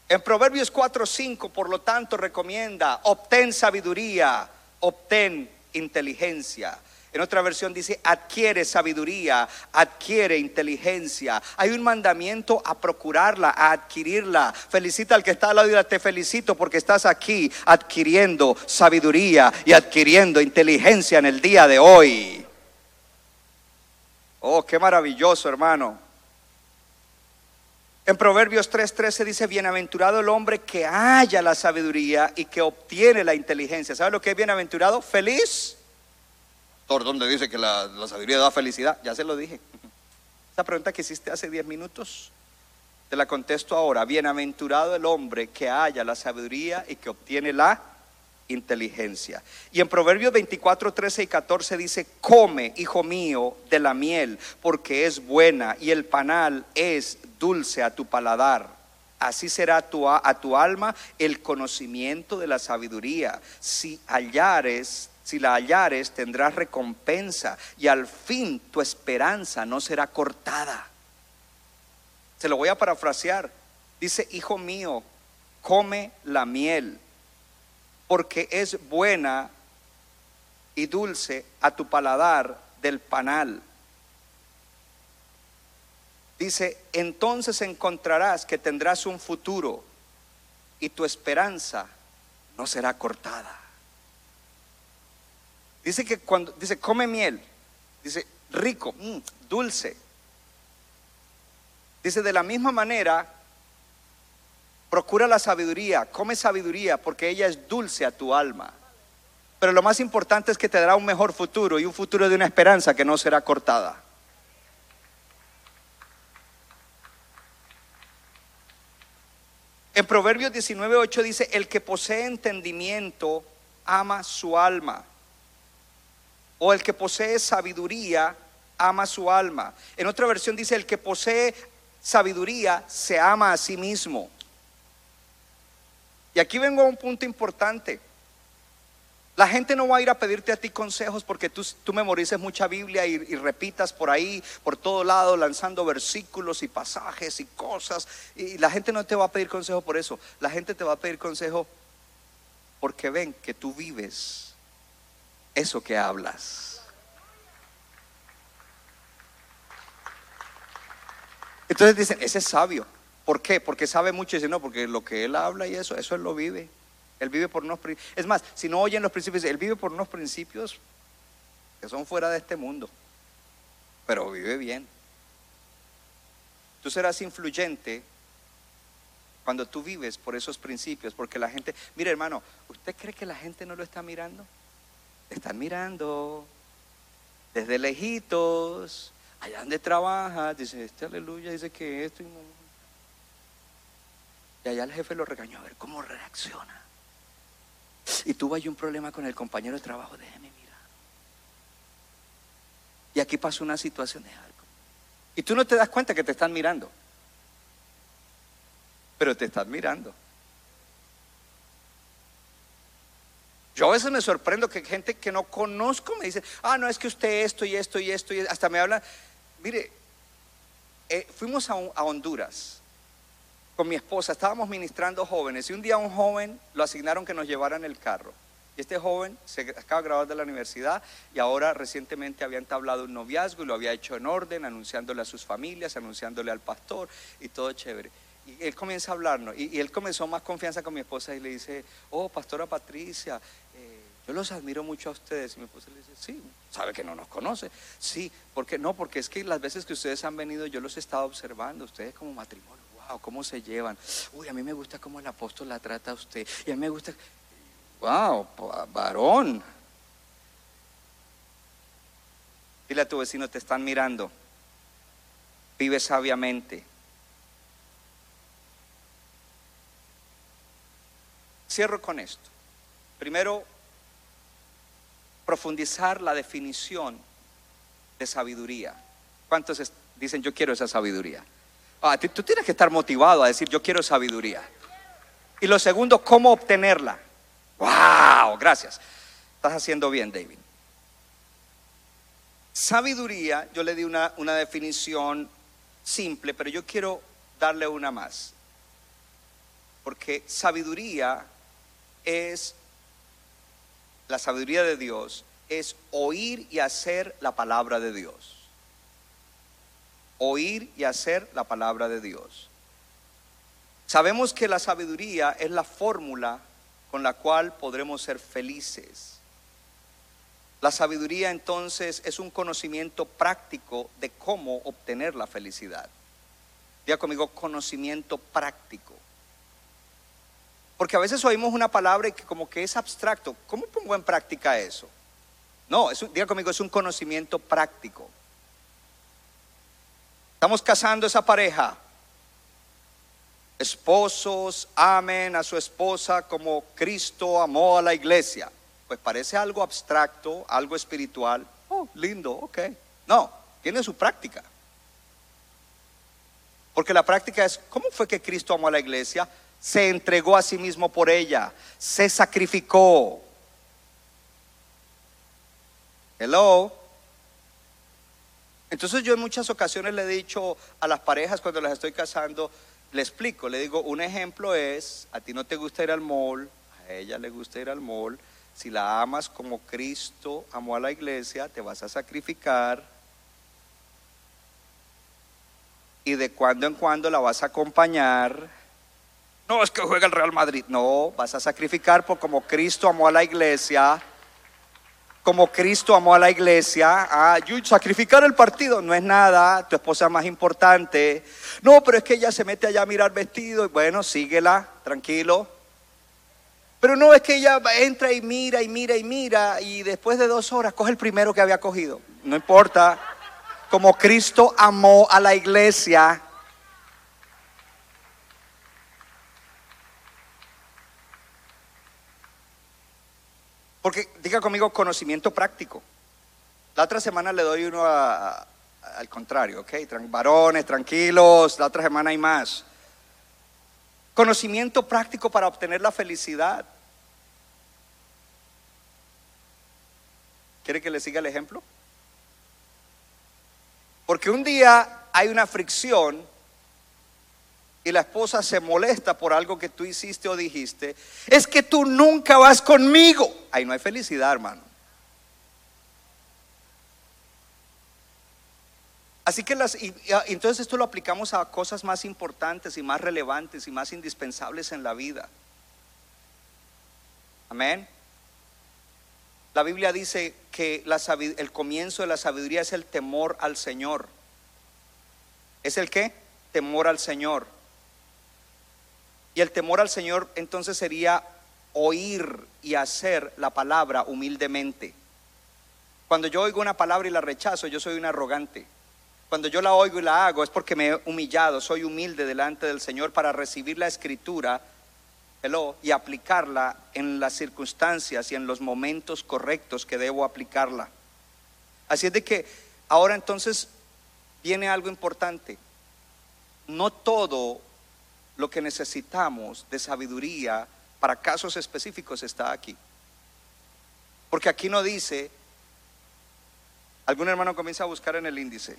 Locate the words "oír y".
306.10-306.80, 310.44-311.04, 481.92-482.94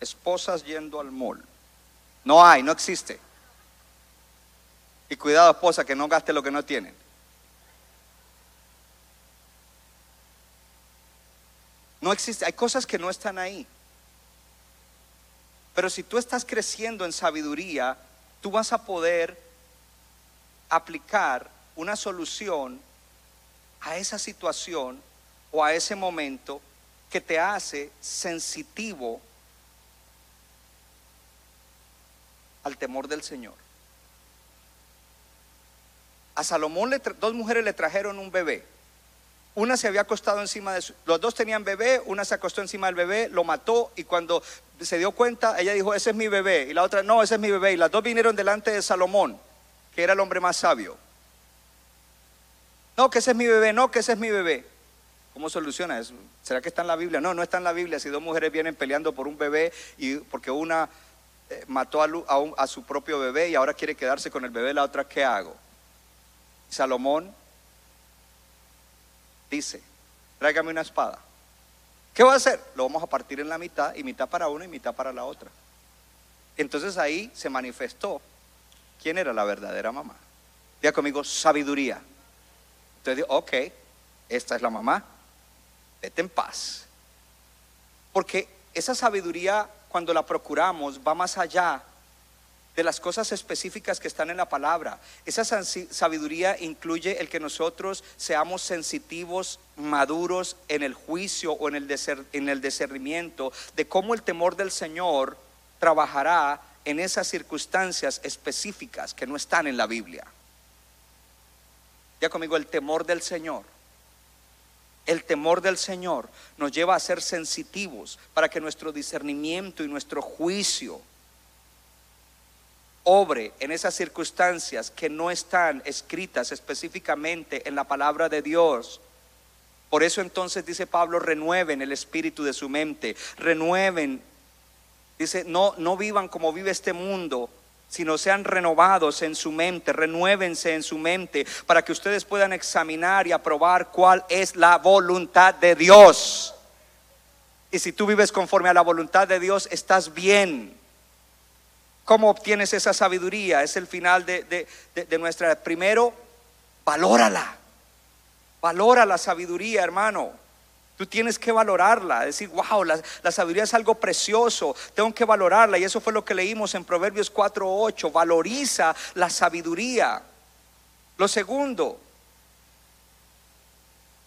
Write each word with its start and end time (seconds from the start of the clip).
esposas 0.00 0.64
yendo 0.64 1.00
al 1.00 1.10
mall. 1.10 1.42
No 2.24 2.44
hay, 2.44 2.62
no 2.62 2.72
existe. 2.72 3.18
Y 5.08 5.16
cuidado 5.16 5.50
esposa 5.50 5.84
que 5.84 5.94
no 5.94 6.08
gaste 6.08 6.32
lo 6.32 6.42
que 6.42 6.50
no 6.50 6.64
tienen. 6.64 6.94
No 12.00 12.12
existe, 12.12 12.44
hay 12.44 12.52
cosas 12.52 12.84
que 12.84 12.98
no 12.98 13.08
están 13.08 13.38
ahí. 13.38 13.66
Pero 15.74 15.90
si 15.90 16.02
tú 16.02 16.18
estás 16.18 16.44
creciendo 16.44 17.04
en 17.04 17.12
sabiduría, 17.12 17.96
tú 18.40 18.50
vas 18.50 18.72
a 18.72 18.84
poder 18.84 19.40
aplicar 20.68 21.50
una 21.76 21.96
solución 21.96 22.80
a 23.80 23.96
esa 23.96 24.18
situación 24.18 25.00
o 25.50 25.64
a 25.64 25.74
ese 25.74 25.94
momento 25.94 26.60
que 27.10 27.20
te 27.20 27.38
hace 27.38 27.90
sensitivo 28.00 29.20
al 32.62 32.76
temor 32.76 33.08
del 33.08 33.22
Señor. 33.22 33.54
A 36.34 36.42
Salomón 36.42 36.90
le 36.90 36.98
dos 36.98 37.34
mujeres 37.34 37.64
le 37.64 37.72
trajeron 37.72 38.18
un 38.18 38.30
bebé. 38.30 38.73
Una 39.56 39.76
se 39.76 39.86
había 39.86 40.00
acostado 40.00 40.40
encima 40.40 40.74
de 40.74 40.82
su, 40.82 40.94
los 41.06 41.20
dos 41.20 41.34
tenían 41.34 41.62
bebé, 41.62 42.02
una 42.06 42.24
se 42.24 42.34
acostó 42.34 42.60
encima 42.60 42.88
del 42.88 42.96
bebé, 42.96 43.28
lo 43.28 43.44
mató 43.44 43.92
y 43.94 44.02
cuando 44.02 44.42
se 44.80 44.98
dio 44.98 45.12
cuenta, 45.12 45.60
ella 45.60 45.72
dijo, 45.72 45.94
ese 45.94 46.10
es 46.10 46.16
mi 46.16 46.26
bebé. 46.26 46.66
Y 46.68 46.74
la 46.74 46.82
otra, 46.82 47.04
no, 47.04 47.22
ese 47.22 47.34
es 47.34 47.40
mi 47.40 47.50
bebé. 47.50 47.72
Y 47.72 47.76
las 47.76 47.90
dos 47.90 48.02
vinieron 48.02 48.34
delante 48.34 48.72
de 48.72 48.82
Salomón, 48.82 49.38
que 49.94 50.02
era 50.02 50.14
el 50.14 50.20
hombre 50.20 50.40
más 50.40 50.56
sabio. 50.56 50.96
No, 52.96 53.10
que 53.10 53.20
ese 53.20 53.30
es 53.30 53.36
mi 53.36 53.46
bebé, 53.46 53.72
no, 53.72 53.90
que 53.92 54.00
ese 54.00 54.12
es 54.12 54.18
mi 54.18 54.30
bebé. 54.30 54.66
¿Cómo 55.32 55.48
soluciona 55.48 56.00
eso? 56.00 56.14
¿Será 56.42 56.60
que 56.60 56.68
está 56.68 56.82
en 56.82 56.88
la 56.88 56.96
Biblia? 56.96 57.20
No, 57.20 57.32
no 57.32 57.42
está 57.42 57.58
en 57.58 57.64
la 57.64 57.72
Biblia. 57.72 58.00
Si 58.00 58.08
dos 58.08 58.22
mujeres 58.22 58.50
vienen 58.50 58.74
peleando 58.74 59.12
por 59.12 59.28
un 59.28 59.38
bebé 59.38 59.72
y 59.98 60.16
porque 60.16 60.50
una 60.50 60.88
eh, 61.50 61.64
mató 61.68 62.02
a, 62.02 62.08
a 62.56 62.66
su 62.66 62.84
propio 62.84 63.20
bebé 63.20 63.50
y 63.50 63.54
ahora 63.54 63.74
quiere 63.74 63.94
quedarse 63.94 64.30
con 64.30 64.44
el 64.44 64.50
bebé, 64.50 64.74
la 64.74 64.82
otra, 64.82 65.08
¿qué 65.08 65.24
hago? 65.24 65.56
Salomón 66.70 67.32
dice, 69.54 69.82
tráigame 70.38 70.70
una 70.70 70.82
espada. 70.82 71.18
¿Qué 72.12 72.22
va 72.22 72.34
a 72.34 72.36
hacer? 72.36 72.60
Lo 72.76 72.84
vamos 72.84 73.02
a 73.02 73.06
partir 73.06 73.40
en 73.40 73.48
la 73.48 73.58
mitad 73.58 73.94
y 73.94 74.04
mitad 74.04 74.28
para 74.28 74.48
una 74.48 74.64
y 74.64 74.68
mitad 74.68 74.94
para 74.94 75.12
la 75.12 75.24
otra. 75.24 75.50
Entonces 76.56 76.96
ahí 76.96 77.30
se 77.34 77.50
manifestó 77.50 78.20
quién 79.02 79.18
era 79.18 79.32
la 79.32 79.44
verdadera 79.44 79.90
mamá. 79.90 80.14
Diga 80.80 80.92
conmigo, 80.92 81.24
sabiduría. 81.24 82.00
Entonces 82.98 83.16
digo, 83.16 83.28
ok, 83.36 83.52
esta 84.28 84.56
es 84.56 84.62
la 84.62 84.70
mamá, 84.70 85.04
vete 86.00 86.20
en 86.20 86.28
paz. 86.28 86.86
Porque 88.12 88.48
esa 88.72 88.94
sabiduría, 88.94 89.68
cuando 89.88 90.14
la 90.14 90.24
procuramos, 90.24 91.00
va 91.00 91.14
más 91.14 91.36
allá 91.36 91.82
de 92.76 92.84
las 92.84 93.00
cosas 93.00 93.30
específicas 93.32 94.00
que 94.00 94.08
están 94.08 94.30
en 94.30 94.36
la 94.36 94.48
palabra. 94.48 94.98
Esa 95.24 95.44
sabiduría 95.44 96.58
incluye 96.58 97.20
el 97.20 97.28
que 97.28 97.40
nosotros 97.40 98.02
seamos 98.16 98.62
sensitivos, 98.62 99.60
maduros 99.76 100.56
en 100.68 100.82
el 100.82 100.94
juicio 100.94 101.52
o 101.52 101.68
en 101.68 101.76
el, 101.76 102.00
en 102.32 102.48
el 102.48 102.60
discernimiento 102.60 103.52
de 103.76 103.86
cómo 103.86 104.14
el 104.14 104.22
temor 104.22 104.56
del 104.56 104.72
Señor 104.72 105.36
trabajará 105.78 106.60
en 106.84 107.00
esas 107.00 107.28
circunstancias 107.28 108.20
específicas 108.24 109.14
que 109.14 109.26
no 109.26 109.36
están 109.36 109.66
en 109.66 109.76
la 109.76 109.86
Biblia. 109.86 110.24
Ya 112.20 112.28
conmigo, 112.28 112.56
el 112.56 112.66
temor 112.66 113.06
del 113.06 113.22
Señor. 113.22 113.62
El 115.06 115.24
temor 115.24 115.60
del 115.60 115.76
Señor 115.76 116.28
nos 116.56 116.72
lleva 116.72 116.94
a 116.94 117.00
ser 117.00 117.20
sensitivos 117.20 118.18
para 118.32 118.48
que 118.48 118.60
nuestro 118.60 118.90
discernimiento 118.92 119.84
y 119.84 119.88
nuestro 119.88 120.22
juicio 120.22 121.00
obre 123.04 123.52
en 123.60 123.70
esas 123.70 123.94
circunstancias 123.94 124.90
que 124.90 125.08
no 125.08 125.30
están 125.30 125.82
escritas 125.84 126.52
específicamente 126.52 127.68
en 127.68 127.74
la 127.74 127.84
palabra 127.84 128.28
de 128.28 128.42
Dios. 128.42 129.00
Por 129.90 130.02
eso 130.02 130.20
entonces 130.20 130.66
dice 130.66 130.86
Pablo, 130.86 131.20
renueven 131.20 131.80
el 131.82 131.92
espíritu 131.92 132.42
de 132.42 132.52
su 132.52 132.68
mente, 132.68 133.14
renueven. 133.36 134.20
Dice, 135.18 135.44
no, 135.44 135.74
no 135.78 135.96
vivan 135.96 136.26
como 136.28 136.52
vive 136.52 136.70
este 136.70 136.92
mundo, 136.92 137.48
sino 137.88 138.18
sean 138.18 138.42
renovados 138.42 139.22
en 139.22 139.36
su 139.36 139.52
mente, 139.52 139.92
renuévense 139.92 140.74
en 140.74 140.82
su 140.82 140.98
mente 140.98 141.46
para 141.66 141.84
que 141.84 141.92
ustedes 141.92 142.24
puedan 142.24 142.52
examinar 142.52 143.26
y 143.28 143.32
aprobar 143.32 143.90
cuál 143.92 144.24
es 144.28 144.56
la 144.56 144.78
voluntad 144.78 145.54
de 145.54 145.76
Dios. 145.76 146.54
Y 147.70 147.78
si 147.78 147.92
tú 147.92 148.06
vives 148.06 148.32
conforme 148.32 148.70
a 148.70 148.74
la 148.74 148.80
voluntad 148.80 149.28
de 149.28 149.38
Dios, 149.38 149.68
estás 149.70 150.12
bien. 150.14 150.74
¿Cómo 152.04 152.30
obtienes 152.30 152.72
esa 152.74 152.92
sabiduría? 152.92 153.62
Es 153.62 153.76
el 153.76 153.86
final 153.86 154.26
de, 154.26 154.66
nuestra... 155.18 155.54
Primero, 155.56 156.12
valórala. 156.84 157.56
Valora 158.60 159.06
la 159.06 159.18
sabiduría, 159.18 159.82
hermano. 159.82 160.32
Tú 160.96 161.06
tienes 161.06 161.38
que 161.38 161.50
valorarla, 161.50 162.26
decir, 162.26 162.48
wow, 162.50 162.84
la, 162.84 163.00
la, 163.22 163.32
sabiduría 163.32 163.64
es 163.64 163.74
algo 163.74 163.96
precioso, 163.96 164.76
tengo 164.94 165.12
que 165.12 165.24
valorarla. 165.24 165.76
Y 165.76 165.84
eso 165.84 166.00
fue 166.00 166.12
lo 166.12 166.24
que 166.24 166.34
leímos 166.34 166.74
en 166.76 166.84
Proverbios 166.84 167.32
4.8, 167.32 168.12
valoriza 168.12 168.94
la 169.14 169.28
sabiduría. 169.28 170.22
Lo 171.16 171.26
segundo, 171.26 171.98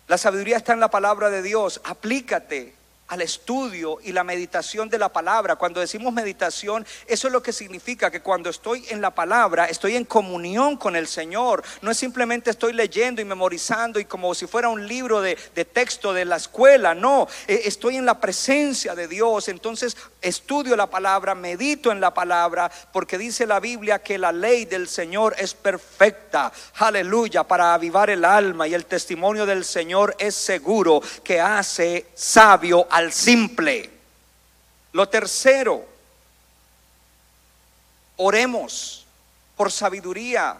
la 0.07 0.17
sabiduría 0.17 0.57
está 0.57 0.73
en 0.73 0.82
la 0.82 0.89
palabra 0.89 1.30
de 1.30 1.41
Dios, 1.41 1.80
aplícate 1.86 2.75
al 3.08 3.22
estudio 3.22 3.99
y 4.03 4.12
la 4.12 4.24
meditación 4.24 4.89
de 4.89 4.97
la 4.97 5.10
palabra. 5.10 5.55
Cuando 5.55 5.80
decimos 5.80 6.14
meditación, 6.14 6.86
eso 7.08 7.28
es 7.28 7.34
lo 7.34 7.41
que 7.41 7.53
significa 7.53 8.12
que 8.12 8.22
cuando 8.22 8.49
estoy 8.49 8.86
en 8.89 9.01
la 9.01 9.12
palabra, 9.12 9.66
estoy 9.66 9.95
en 9.95 10.05
comunión 10.05 10.78
con 10.78 10.95
el 10.95 11.08
Señor. 11.08 11.64
No 11.82 11.91
es 11.91 11.97
simplemente 11.97 12.49
estoy 12.49 12.74
leyendo 12.74 13.22
y 13.22 13.26
memorizando 13.26 13.99
y 13.99 14.05
como 14.05 14.34
si 14.36 14.47
fuera 14.47 14.70
un 14.70 14.88
libro 14.88 15.22
de, 15.22 15.36
texto 15.74 16.14
de 16.14 16.26
la 16.26 16.38
escuela. 16.38 16.93
No, 16.93 17.28
e, 17.47 17.62
estoy 17.66 17.97
en 17.97 18.05
la 18.05 18.20
presencia 18.20 18.95
de 18.95 19.08
Dios. 19.08 19.47
Entonces 19.47 19.95
estudio 20.22 20.76
la 20.76 20.88
palabra, 20.88 21.36
medito 21.36 21.91
en 21.91 22.01
la 22.01 22.14
palabra, 22.14 22.70
porque 22.91 23.18
dice 23.18 23.45
la 23.45 23.60
Biblia 23.60 23.99
que 23.99 24.18
la 24.18 24.32
ley 24.32 24.66
del 24.66 24.88
Señor 24.88 25.36
es 25.38 25.53
perfecta. 25.53 26.51
Aleluya, 26.76 27.43
para 27.43 27.74
avivar 27.74 28.10
el 28.10 28.26
alma 28.26 28.68
y 28.68 28.74
el 28.74 28.86
testimonio 28.86 29.45
del 29.45 29.64
Señor 29.64 30.16
es 30.20 30.36
seguro 30.36 31.01
que 31.24 31.39
hace 31.39 32.08
sabio 32.14 32.88
al 32.98 33.14
simple. 33.14 33.91
Lo 34.93 35.08
tercero, 35.08 35.86
oremos 38.16 39.06
por 39.56 39.72
sabiduría. 39.72 40.58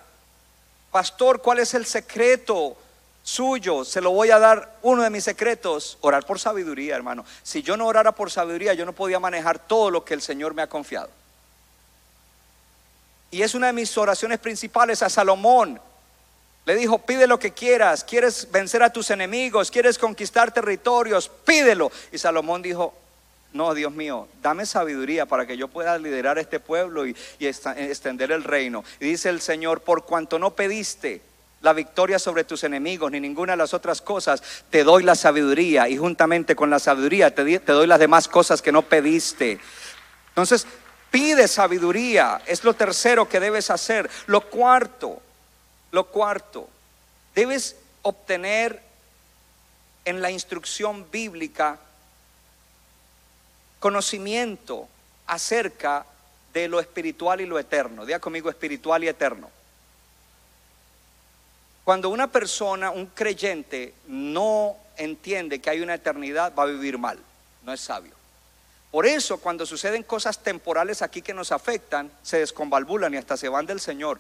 Pastor, 0.92 1.42
¿cuál 1.42 1.58
es 1.58 1.74
el 1.74 1.88
secreto 1.88 2.78
suyo? 3.24 3.84
Se 3.84 4.02
lo 4.02 4.12
voy 4.12 4.30
a 4.30 4.38
dar 4.38 4.78
uno 4.84 5.02
de 5.02 5.10
mis 5.10 5.24
secretos, 5.24 5.98
orar 6.02 6.28
por 6.28 6.40
sabiduría, 6.40 6.96
hermano. 6.96 7.26
Si 7.42 7.64
yo 7.64 7.76
no 7.76 7.88
orara 7.88 8.12
por 8.12 8.30
sabiduría, 8.30 8.76
yo 8.76 8.86
no 8.86 8.94
podía 8.94 9.20
manejar 9.20 9.58
todo 9.58 9.90
lo 9.90 10.06
que 10.06 10.14
el 10.14 10.22
Señor 10.22 10.54
me 10.54 10.62
ha 10.62 10.70
confiado. 10.70 11.10
Y 13.32 13.42
es 13.42 13.56
una 13.56 13.68
de 13.68 13.74
mis 13.74 13.98
oraciones 13.98 14.38
principales 14.38 15.02
a 15.02 15.10
Salomón. 15.10 15.82
Le 16.68 16.76
dijo, 16.76 16.98
pide 17.00 17.28
lo 17.28 17.40
que 17.40 17.52
quieras, 17.54 18.04
quieres 18.04 18.50
vencer 18.52 18.84
a 18.84 18.92
tus 18.92 19.10
enemigos, 19.10 19.72
quieres 19.72 19.98
conquistar 19.98 20.52
territorios, 20.52 21.30
pídelo. 21.30 21.90
Y 22.12 22.18
Salomón 22.18 22.62
dijo, 22.62 22.94
no, 23.54 23.74
Dios 23.74 23.94
mío, 23.94 24.28
dame 24.42 24.66
sabiduría 24.66 25.26
para 25.26 25.48
que 25.48 25.56
yo 25.56 25.70
pueda 25.70 25.98
liderar 25.98 26.38
este 26.38 26.60
pueblo 26.60 27.08
y, 27.08 27.16
extender 27.40 28.34
el 28.34 28.44
reino. 28.44 28.84
Y 29.00 29.06
dice 29.06 29.30
el 29.30 29.40
Señor, 29.40 29.80
por 29.80 30.04
cuanto 30.04 30.40
no 30.40 30.56
pediste 30.56 31.22
la 31.62 31.72
victoria 31.72 32.20
sobre 32.20 32.44
tus 32.44 32.66
enemigos 32.66 33.14
ni 33.14 33.22
ninguna 33.22 33.54
de 33.54 33.58
las 33.60 33.74
otras 33.74 34.02
cosas, 34.02 34.44
te 34.70 34.84
doy 34.84 35.04
la 35.04 35.16
sabiduría 35.16 35.88
y 35.88 35.96
juntamente 35.96 36.54
con 36.54 36.70
la 36.70 36.80
sabiduría 36.80 37.34
te, 37.34 37.60
te 37.60 37.72
doy 37.72 37.88
las 37.88 38.00
demás 38.00 38.28
cosas 38.28 38.62
que 38.62 38.74
no 38.74 38.82
pediste. 38.82 39.58
Entonces, 40.28 40.68
pide 41.12 41.48
sabiduría, 41.48 42.42
es 42.46 42.66
lo 42.66 42.74
tercero 42.74 43.30
que 43.30 43.40
debes 43.40 43.72
hacer. 43.72 44.10
Lo 44.26 44.42
cuarto, 44.42 45.22
lo 45.92 46.08
cuarto, 46.08 46.68
debes 47.36 47.76
obtener 48.02 48.82
en 50.06 50.22
la 50.22 50.32
instrucción 50.32 51.10
bíblica 51.12 51.80
conocimiento 53.80 54.88
acerca 55.28 56.06
de 56.54 56.68
lo 56.68 56.80
espiritual 56.80 57.42
y 57.42 57.46
lo 57.46 57.60
eterno. 57.60 58.06
Diga 58.06 58.20
conmigo 58.20 58.50
espiritual 58.50 59.04
y 59.04 59.08
eterno. 59.08 59.50
Cuando 61.84 62.10
una 62.10 62.28
persona, 62.28 62.92
un 62.92 63.06
creyente, 63.08 63.94
no 64.08 64.76
entiende 64.98 65.60
que 65.60 65.70
hay 65.70 65.82
una 65.82 65.94
eternidad, 65.94 66.54
va 66.58 66.64
a 66.64 66.68
vivir 66.68 66.98
mal. 66.98 67.20
No 67.64 67.72
es 67.72 67.82
sabio. 67.82 68.14
Por 68.92 69.06
eso, 69.06 69.38
cuando 69.38 69.66
suceden 69.66 70.04
cosas 70.04 70.40
temporales 70.40 71.02
aquí 71.02 71.22
que 71.22 71.34
nos 71.34 71.52
afectan, 71.52 72.12
se 72.24 72.40
desconvalvulan 72.40 73.14
y 73.14 73.18
hasta 73.18 73.38
se 73.38 73.50
van 73.50 73.66
del 73.66 73.80
Señor. 73.80 74.20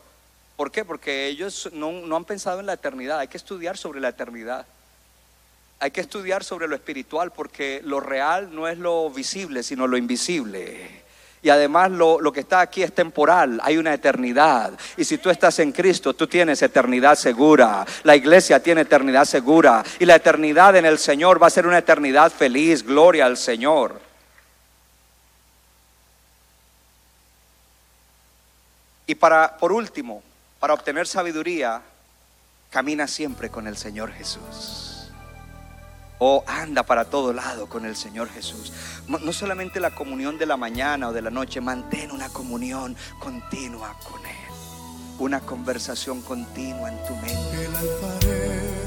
¿Por 0.57 0.71
qué? 0.71 0.83
Porque 0.83 1.27
ellos 1.27 1.69
no, 1.71 2.15
han 2.15 2.25
pensado 2.25 2.59
en 2.59 2.65
la 2.65 2.73
eternidad. 2.73 3.19
Hay 3.19 3.27
que 3.27 3.37
estudiar 3.37 3.77
sobre 3.77 4.01
la 4.01 4.09
eternidad. 4.09 4.65
Hay 5.79 5.91
que 5.91 6.01
estudiar 6.01 6.43
sobre 6.43 6.67
lo 6.67 6.75
espiritual 6.75 7.31
porque 7.31 7.79
lo 7.85 7.99
real 7.99 8.49
no 8.53 8.67
es 8.67 8.79
lo 8.79 9.07
visible, 9.11 9.61
sino 9.61 9.85
lo 9.85 9.97
invisible. 9.97 11.05
Y 11.43 11.49
además 11.49 11.91
lo, 11.91 12.19
lo, 12.19 12.33
que 12.33 12.39
está 12.39 12.61
aquí 12.61 12.81
es 12.81 12.91
temporal, 12.91 13.59
hay 13.63 13.77
una 13.77 13.93
eternidad. 13.93 14.73
Y 14.97 15.05
si 15.05 15.19
tú 15.19 15.29
estás 15.29 15.59
en 15.59 15.71
Cristo, 15.71 16.15
tú 16.15 16.25
tienes 16.25 16.59
eternidad 16.63 17.15
segura. 17.15 17.85
La 18.01 18.15
iglesia 18.15 18.59
tiene 18.59 18.81
eternidad 18.81 19.25
segura. 19.25 19.83
Y 19.99 20.05
la 20.05 20.15
eternidad 20.15 20.75
en 20.75 20.87
el 20.87 20.97
Señor 20.97 21.41
va 21.41 21.45
a 21.45 21.51
ser 21.51 21.67
una 21.67 21.77
eternidad 21.77 22.31
feliz, 22.31 22.81
gloria 22.83 23.27
al 23.27 23.37
Señor. 23.37 24.01
Y 29.05 29.13
para, 29.13 29.55
por 29.55 29.71
último, 29.71 30.23
para 30.59 30.73
obtener 30.73 31.07
sabiduría, 31.07 31.81
camina 32.69 33.07
siempre 33.07 33.49
con 33.49 33.67
el 33.67 33.77
Señor 33.77 34.11
Jesús. 34.11 35.11
O 36.19 36.43
anda 36.47 36.81
para 36.81 37.05
todo 37.05 37.31
lado 37.31 37.67
con 37.67 37.85
el 37.85 37.95
Señor 37.95 38.29
Jesús. 38.29 38.73
No 39.07 39.31
solamente 39.31 39.79
la 39.79 39.93
comunión 39.93 40.39
de 40.39 40.47
la 40.47 40.57
mañana 40.57 41.09
o 41.09 41.13
de 41.13 41.21
la 41.21 41.29
noche, 41.29 41.61
mantén 41.61 42.11
una 42.11 42.29
comunión 42.29 42.95
continua 43.19 43.95
con 44.03 44.25
Él. 44.25 44.35
Una 45.19 45.39
conversación 45.41 46.21
continua 46.21 46.89
en 46.89 47.05
tu 47.05 47.15
mente. 47.17 48.86